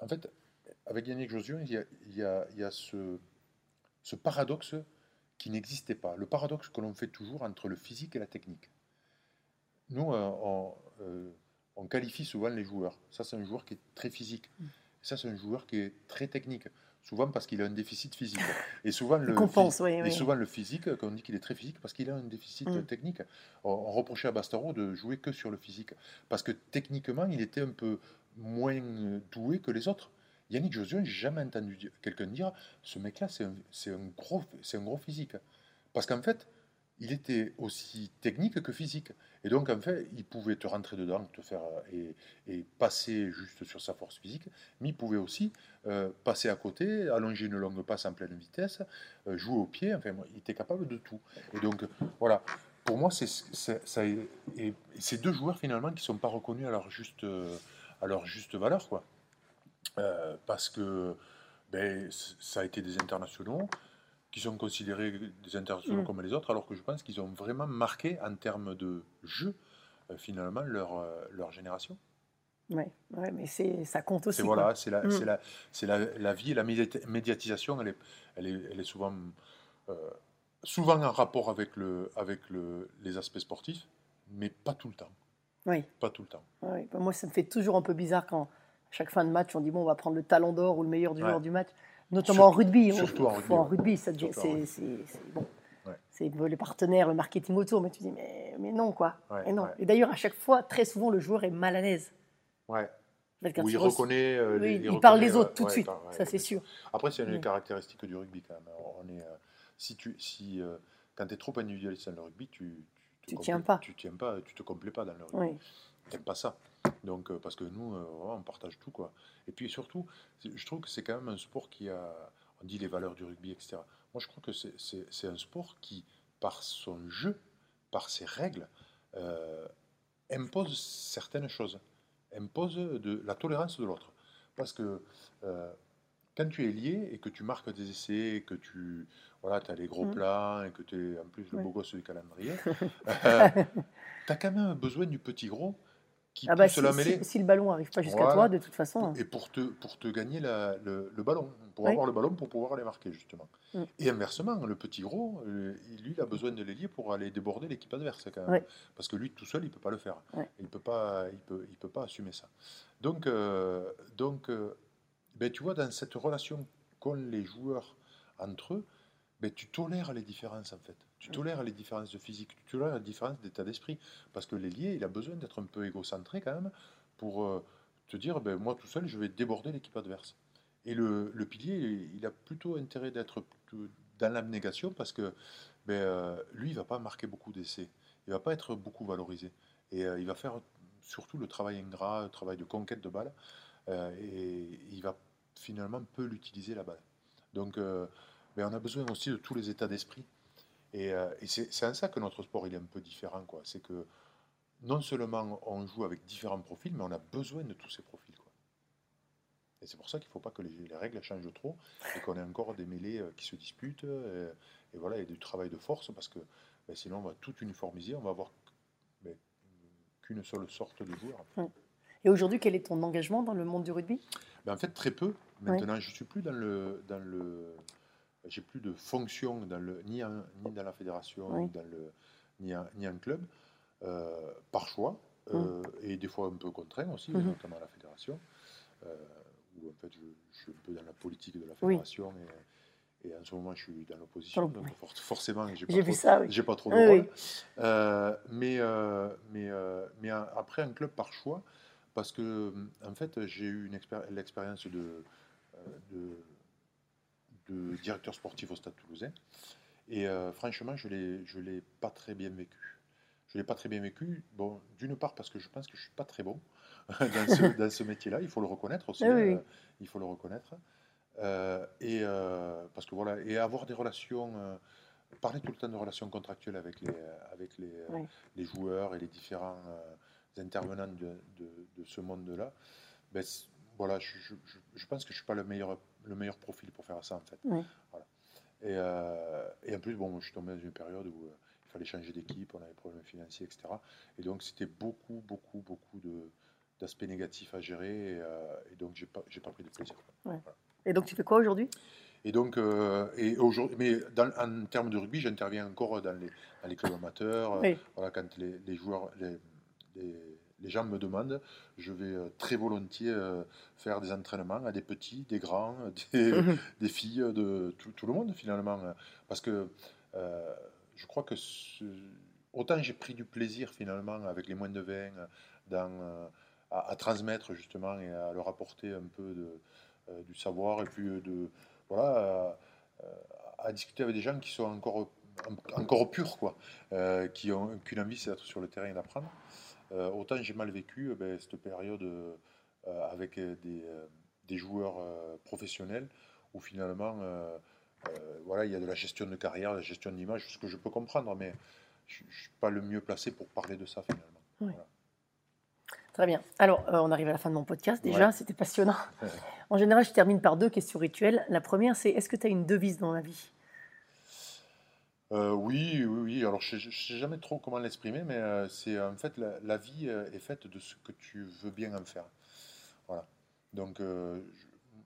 [0.00, 0.28] en fait,
[0.86, 3.18] avec Yannick Josion, il y a, il y a- il y a ce,
[4.02, 4.74] ce paradoxe
[5.38, 6.16] qui n'existait pas.
[6.16, 8.70] Le paradoxe que l'on fait toujours entre le physique et la technique.
[9.90, 10.74] Nous, euh, on,
[11.76, 12.98] on qualifie souvent les joueurs.
[13.10, 14.50] Ça, c'est un joueur qui est très physique.
[14.58, 14.66] Mm.
[15.02, 16.68] Ça, c'est un joueur qui est très technique.
[17.02, 18.38] Souvent parce qu'il a un déficit physique.
[18.84, 20.12] Et souvent, le, compense, phy- oui, et oui.
[20.12, 22.68] souvent le physique, quand on dit qu'il est très physique, parce qu'il a un déficit
[22.68, 22.84] Mm.
[22.84, 23.22] technique.
[23.64, 25.90] On, on reprochait à Bastaro de jouer que sur le physique.
[26.28, 27.98] Parce que techniquement, il était un peu
[28.36, 28.80] moins
[29.32, 30.10] doué que les autres.
[30.50, 34.76] Yannick Josion, j'ai jamais entendu quelqu'un dire ce mec-là, c'est un, c'est un gros, c'est
[34.76, 35.32] un gros physique.
[35.92, 36.46] Parce qu'en fait,
[37.00, 39.12] il était aussi technique que physique.
[39.44, 41.60] Et donc, en fait, il pouvait te rentrer dedans, te faire
[41.92, 42.14] et,
[42.48, 44.48] et passer juste sur sa force physique,
[44.80, 45.52] mais il pouvait aussi
[45.86, 48.82] euh, passer à côté, allonger une longue passe en pleine vitesse,
[49.26, 49.94] euh, jouer au pied.
[49.94, 51.20] Enfin, il était capable de tout.
[51.54, 51.84] Et donc,
[52.20, 52.42] voilà.
[52.84, 57.56] Pour moi, c'est ces deux joueurs finalement qui sont pas reconnus à leur juste, euh,
[58.00, 59.04] à leur juste valeur, quoi.
[59.98, 61.14] Euh, parce que
[61.70, 63.68] ben, ça a été des internationaux.
[64.32, 65.12] Qui sont considérés
[65.44, 66.06] des internationaux Mm.
[66.06, 69.54] comme les autres, alors que je pense qu'ils ont vraiment marqué en termes de jeu,
[70.10, 71.96] euh, finalement, leur, euh, leur génération.
[72.70, 73.46] Ouais, ouais, mais
[73.84, 74.40] ça compte aussi.
[74.42, 75.10] Voilà, c'est la, Mm.
[75.70, 77.96] c'est la, la, la vie et la médiati- médiatisation, elle est,
[78.36, 79.12] elle est, elle est souvent,
[79.90, 79.94] euh,
[80.64, 83.86] souvent en rapport avec, le, avec le, les aspects sportifs,
[84.30, 85.10] mais pas tout le temps.
[85.66, 85.84] Oui.
[86.00, 86.42] Pas tout le temps.
[86.62, 88.48] Bah moi, ça me fait toujours un peu bizarre quand, à
[88.92, 90.88] chaque fin de match, on dit bon, on va prendre le talon d'or ou le
[90.88, 91.28] meilleur du Ouais.
[91.28, 91.68] joueur du match,
[92.12, 92.92] notamment en Surtout- rugby.
[92.94, 94.66] surtout en rugby, en rugby, Surtout en c'est, rugby.
[94.66, 95.46] c'est- c'est- bon.
[95.86, 95.94] Ouais.
[96.10, 99.16] C'est les partenaires, le marketing autour, mais tu dis mais, mais non quoi.
[99.30, 99.64] Ouais, Et non.
[99.64, 99.70] ouais.
[99.80, 102.12] Et d'ailleurs, à chaque fois, très souvent, le joueur est mal à l'aise.
[102.68, 102.88] Ouais.
[103.58, 104.36] Où il reconnaît.
[104.36, 106.62] euh, Oui, les- il parle reconnaît, des autres euh, tout de suite, ça c'est sûr.
[106.92, 108.62] Après, c'est une des caractéristiques du rugby quand même.
[109.00, 109.34] On est, euh,
[109.76, 110.76] si tu, si, euh,
[111.16, 112.84] quand tu es trop individualiste dans le rugby, tu
[113.26, 113.78] Tu complais- tiens pas.
[113.78, 115.54] Tu tiens pas, tu te complais pas dans le rugby.
[115.54, 115.58] Oui.
[116.08, 116.54] T'aimes pas ça.
[117.04, 118.90] Donc, euh, parce que nous, euh, on partage tout.
[118.90, 119.12] Quoi.
[119.48, 120.06] Et puis surtout,
[120.44, 122.12] je trouve que c'est quand même un sport qui a.
[122.62, 123.76] On dit les valeurs du rugby, etc.
[124.14, 126.04] Moi, je crois que c'est- un sport qui,
[126.38, 127.40] par son jeu,
[127.90, 128.68] par ses règles,
[129.16, 129.66] euh,
[130.30, 131.78] impose certaines choses.
[132.36, 134.12] Impose de la tolérance de l'autre.
[134.56, 135.02] Parce que
[135.44, 135.72] euh,
[136.36, 139.06] quand tu es lié et que tu marques des essais, et que tu
[139.42, 140.10] voilà, as les gros Mm.
[140.14, 141.64] plans et que tu es en plus le Ouais.
[141.64, 142.52] beau gosse du calendrier,
[143.24, 143.48] euh,
[144.26, 145.74] tu as quand même besoin du petit gros
[146.34, 147.24] qui Ah bah, si, la si- mêlée.
[147.24, 148.34] si le ballon arrive pas jusqu'à Voilà.
[148.34, 149.04] toi, de toute façon.
[149.06, 149.12] hein.
[149.16, 151.90] Et pour te, pour te gagner la- le, le ballon, pour Oui.
[151.90, 153.48] avoir le ballon pour pouvoir aller marquer, justement.
[153.74, 153.82] Mm.
[153.98, 157.68] Et inversement, le petit gros, euh, lui, il a besoin de l'ailier pour aller déborder
[157.68, 158.62] l'équipe adverse, quand même.
[158.62, 158.68] Oui.
[158.96, 160.16] Parce que lui, tout seul, il ne peut pas le faire.
[160.58, 162.48] Il ne peut, pas- il peut, il peut pas assumer ça.
[163.00, 164.74] Donc, euh, donc euh,
[165.36, 166.66] ben, tu vois, dans cette relation
[167.00, 167.94] qu'ont les joueurs
[168.38, 168.84] entre eux,
[169.40, 170.96] ben, tu tolères les différences, en fait.
[171.22, 173.96] Tu tolères les différences de physique, tu tolères les différences d'état d'esprit.
[174.32, 176.72] Parce que l'ailier, il a besoin d'être un peu égocentré, quand même,
[177.16, 177.64] pour euh,
[178.08, 180.34] te dire, ben, moi, tout seul, je vais déborder l'équipe adverse.
[180.84, 183.44] Et le, pilier, il a plutôt intérêt d'être
[184.18, 185.32] dans l'abnégation parce que
[185.86, 187.88] ben, euh, lui, il va pas marquer beaucoup d'essais.
[188.26, 189.52] Il va pas être beaucoup valorisé.
[189.92, 190.60] Et euh, il va faire
[191.00, 193.32] surtout le travail ingrat, le travail de conquête de balle.
[193.88, 195.16] euh, et il va
[195.54, 197.00] finalement peu l'utiliser la balle.
[197.54, 198.08] Donc, ben,
[198.58, 200.24] on a besoin aussi de tous les états d'esprit.
[200.92, 203.46] Et, euh, et c'est en ça que notre sport il est un peu différent.
[203.64, 204.06] C'est que
[204.82, 208.34] non seulement on joue avec différents profils, mais on a besoin de tous ces profils.
[208.34, 208.50] quoi.
[209.80, 211.76] Et c'est pour ça qu'il ne faut pas que les, les règles changent trop
[212.16, 214.04] et qu'on ait encore des mêlées euh, qui se disputent.
[214.04, 214.52] euh,
[214.94, 216.38] et, voilà, et du travail de force parce que
[216.86, 218.50] ben, sinon on va tout uniformiser, on va avoir
[219.22, 219.34] ben,
[220.20, 221.70] qu'une seule sorte de joueur.
[222.24, 224.20] Et aujourd'hui, quel est ton engagement dans le monde du rugby?
[224.64, 225.34] Ben, en fait, très peu.
[225.60, 227.74] Maintenant, je suis plus dans le, dans le,
[228.48, 231.62] j'ai plus de fonction dans le, ni, en- ni dans la fédération, Oui.
[231.64, 232.12] ni dans le,
[232.60, 232.74] ni
[233.18, 233.40] club,
[234.02, 235.16] euh, par choix
[235.52, 237.44] euh, et des fois un peu contraint aussi, Mhm.
[237.44, 238.40] notamment à la fédération,
[239.04, 239.14] euh,
[239.80, 240.20] où en fait je,
[240.52, 241.94] je suis un peu dans la politique de la Oui.
[241.94, 242.32] fédération
[243.24, 246.12] et, et en ce moment je suis dans l'opposition, donc for- forcément j'ai pas, trop-
[246.12, 247.28] ça, pas de rôle.
[248.50, 248.80] mais,
[249.52, 249.70] mais,
[250.20, 251.62] mais après un club par choix,
[252.14, 252.72] parce que
[253.04, 253.88] en fait j'ai eu
[254.30, 255.24] l'expérience de,
[256.10, 256.36] de,
[257.72, 259.32] de directeur sportif au Stade Toulousain,
[260.08, 261.08] et euh, franchement je
[261.44, 262.98] je l'ai pas très bien vécu.
[263.48, 264.42] Je l'ai pas très bien vécu.
[264.54, 266.58] Bon, d'une part parce que je pense que je suis pas très bon
[267.78, 269.24] dans ce, métier-là, il faut le reconnaître aussi.
[269.24, 269.58] Ah oui, euh,
[270.00, 270.74] il faut le reconnaître.
[271.38, 272.22] Euh, et
[272.94, 274.78] parce que voilà, et avoir des relations,
[275.40, 277.14] parler tout le temps de relations contractuelles avec les,
[277.52, 278.26] avec les, Oui.
[278.56, 279.82] les joueurs et les différents
[280.58, 282.72] intervenants de, de- de ce monde-là,
[283.32, 283.42] ben,
[283.98, 284.54] voilà, je, je-
[284.94, 287.40] je- pense que je suis pas le meilleur, le meilleur profil pour faire ça en
[287.40, 287.58] fait.
[287.64, 287.82] Oui.
[288.10, 288.26] Voilà.
[288.82, 291.50] Et, euh, et en plus, bon, je suis tombé dans une période où euh,
[291.86, 293.82] il fallait changer d'équipe, on avait des problèmes financiers, etc.
[294.38, 296.48] Et donc c'était beaucoup, beaucoup, beaucoup de
[297.00, 300.14] d'aspects négatifs à gérer et, euh, et donc j'ai pas j'ai pas pris de plaisir.
[301.04, 301.88] Et donc, tu fais quoi aujourd'hui?
[302.44, 302.78] Et donc,
[303.36, 306.46] et aujourd'hui, mais dans- en termes de rugby, j'interviens encore dans les,
[306.82, 307.80] dans les clubs amateurs.
[307.80, 307.96] Oui.
[308.14, 309.58] Voilà, quand les, les joueurs, les,
[310.14, 310.51] les,
[310.82, 311.60] les gens me demandent,
[311.98, 313.62] je vais euh, très volontiers euh,
[313.96, 315.96] faire des entraînements à des petits, des grands,
[316.32, 316.52] des,
[317.00, 318.98] des filles, de tout, tout le monde finalement.
[319.48, 319.88] Parce que
[320.34, 320.74] euh,
[321.16, 322.04] je crois que ce-
[322.72, 325.30] autant j'ai pris du plaisir finalement avec les moins de 20
[325.88, 326.46] dans, euh,
[326.90, 329.68] à, à transmettre justement et à leur apporter un peu de,
[330.30, 331.68] euh, du savoir et puis de
[332.08, 332.76] voilà
[333.22, 333.26] euh,
[333.78, 335.28] à discuter avec des gens qui sont encore
[335.96, 336.76] encore purs quoi,
[337.52, 339.50] qui ont qu'une envie c'est d'être sur le terrain et d'apprendre.
[340.12, 342.54] Euh, autant j'ai mal vécu euh, ben, cette période euh,
[343.30, 344.04] avec des,
[344.68, 345.16] des joueurs
[345.64, 346.28] professionnels
[346.74, 347.36] où finalement
[348.64, 350.86] voilà il y a de la gestion de carrière, de la gestion d'image, ce que
[350.86, 351.74] je peux comprendre, mais
[352.28, 354.60] je ne suis pas le mieux placé pour parler de ça finalement.
[354.80, 354.92] Oui.
[354.92, 355.06] Voilà.
[356.32, 356.62] Très bien.
[356.78, 358.52] Alors, euh, on arrive à la fin de mon podcast déjà, Ouais.
[358.52, 359.16] c'était passionnant.
[359.90, 361.66] En général, je termine par deux questions rituelles.
[361.68, 363.71] La première, c'est est-ce que tu as une devise dans la vie?
[365.52, 366.64] Euh, oui, oui, oui.
[366.64, 369.96] Alors, je ne sais jamais trop comment l'exprimer, mais euh, c'est en fait la, la
[369.98, 372.44] vie euh, est faite de ce que tu veux bien en faire.
[373.28, 373.46] Voilà.
[373.92, 374.60] Donc, euh,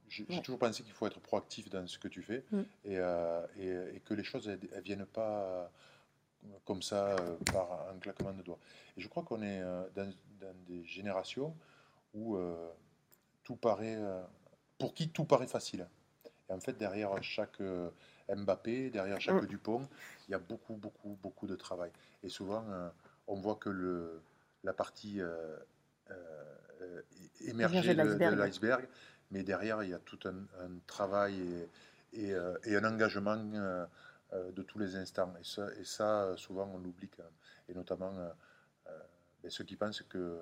[0.09, 0.41] j'ai Ouais.
[0.43, 2.61] toujours pensé qu'il faut être proactif dans ce que tu fais Mm.
[2.85, 5.66] et, euh, et- et que les choses elles viennent pas euh,
[6.64, 8.59] comme ça euh, par un claquement de doigts.
[8.97, 11.57] Et je crois qu'on est euh, dans, dans des générations
[12.14, 12.68] où euh,
[13.45, 14.22] tout paraît, euh,
[14.79, 15.87] pour qui tout paraît facile.
[16.49, 17.91] Et en fait, derrière chaque euh,
[18.35, 19.47] Mbappé, derrière chaque Mm.
[19.47, 19.89] Dupont,
[20.29, 21.91] il y a beaucoup, beaucoup, beaucoup de travail.
[22.22, 22.89] Et souvent, euh,
[23.29, 24.20] on voit que le,
[24.64, 25.57] la partie euh,
[26.11, 27.03] euh,
[27.43, 28.87] émergée de l'iceberg.
[29.31, 31.41] mais derrière, il y a tout un, un travail
[32.12, 35.33] et, et, euh, et un engagement de tous les instants.
[35.41, 37.33] Et ça, et ça, souvent, on l'oublie quand même.
[37.68, 38.12] Et notamment
[39.43, 40.41] ben, ceux qui pensent que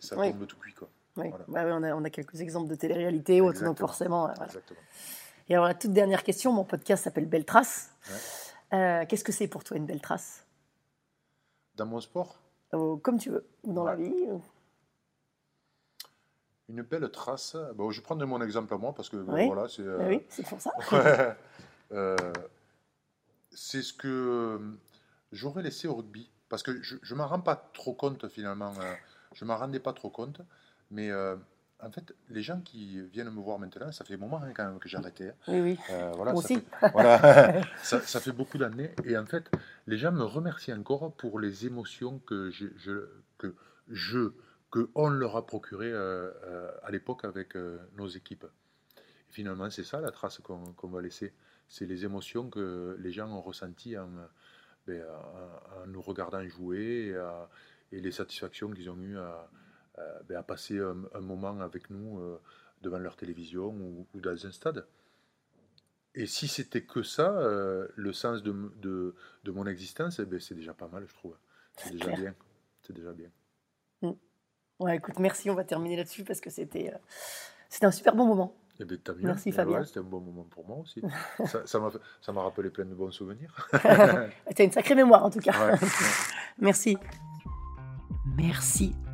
[0.00, 0.30] ça Oui.
[0.32, 0.74] tombe tout cuit.
[0.74, 0.88] Quoi.
[1.16, 1.28] Oui.
[1.30, 1.44] Voilà.
[1.48, 4.26] Bah on, a, on a quelques exemples de télé-réalité autres, donc forcément.
[4.26, 4.44] voilà.
[4.44, 4.80] Exactement.
[5.48, 7.90] Et alors, la toute dernière question, mon podcast s'appelle Belle Trace.
[8.72, 10.44] Euh, Qu'est-ce que c'est pour toi une belle trace
[11.76, 12.40] Dans mon sport,
[12.74, 14.12] Euh, Comme tu veux, ou dans la vie.
[14.28, 14.42] ou-
[16.68, 17.56] une belle trace.
[17.76, 19.46] Bon, je prends de mon exemple à moi parce que Oui.
[19.46, 19.82] voilà, c'est.
[19.82, 20.72] euh, Ah oui, c'est pour ça.
[21.92, 22.16] Euh,
[23.52, 24.58] c'est ce que euh,
[25.30, 26.28] j'aurais laissé au rugby.
[26.48, 28.72] Parce que je ne m'en rends pas trop compte finalement.
[28.80, 28.94] euh,
[29.34, 30.40] je ne m'en rendais pas trop compte.
[30.90, 31.36] Mais euh,
[31.82, 34.64] en fait, les gens qui viennent me voir maintenant, ça fait un moment hein, quand
[34.64, 35.28] même que j'ai arrêté.
[35.28, 35.34] hein.
[35.48, 35.78] Oui, oui.
[35.90, 36.64] Euh, voilà, Moi ça aussi.
[36.80, 38.92] fait, voilà, ça, ça fait beaucoup d'années.
[39.04, 39.50] Et en fait,
[39.86, 43.08] les gens me remercient encore pour les émotions que je, je-
[43.38, 43.54] que
[43.90, 44.32] je,
[44.70, 47.54] que on leur a procuré euh, euh, à l'époque avec
[47.96, 48.46] nos équipes.
[49.28, 51.34] Et finalement, c'est ça la trace qu'on va laisser.
[51.68, 54.08] C'est les émotions que les gens ont ressenties en,
[54.86, 57.48] ben, en- en nous regardant jouer et, à-
[57.92, 59.48] et les satisfactions qu'ils ont eues à,
[60.28, 62.40] ben, à passer un, un moment avec nous euh,
[62.82, 64.86] devant leur télévision ou, ou dans un stade.
[66.14, 70.40] Et si c'était que ça, euh, le sens de, de, de mon existence, eh ben,
[70.40, 71.36] c'est déjà pas mal, je trouve.
[71.76, 72.18] C'est déjà clair.
[72.18, 72.34] bien.
[72.82, 73.28] C'est déjà bien.
[74.78, 76.98] Ouais, écoute, merci, on va terminer là-dessus parce que c'était euh,
[77.70, 78.54] c'était un super bon moment.
[78.78, 79.22] Eh ben, tant mieux.
[79.22, 79.78] Merci, Eh Fabien.
[79.78, 81.00] ouais, C'était un bon moment pour moi aussi.
[81.64, 81.90] ça m'a
[82.20, 83.54] ça m'a rappelé plein de bons souvenirs.
[83.72, 85.72] Tu as une sacrée mémoire en tout cas.
[85.72, 85.78] Ouais.
[86.58, 86.98] Merci.
[88.36, 88.94] Merci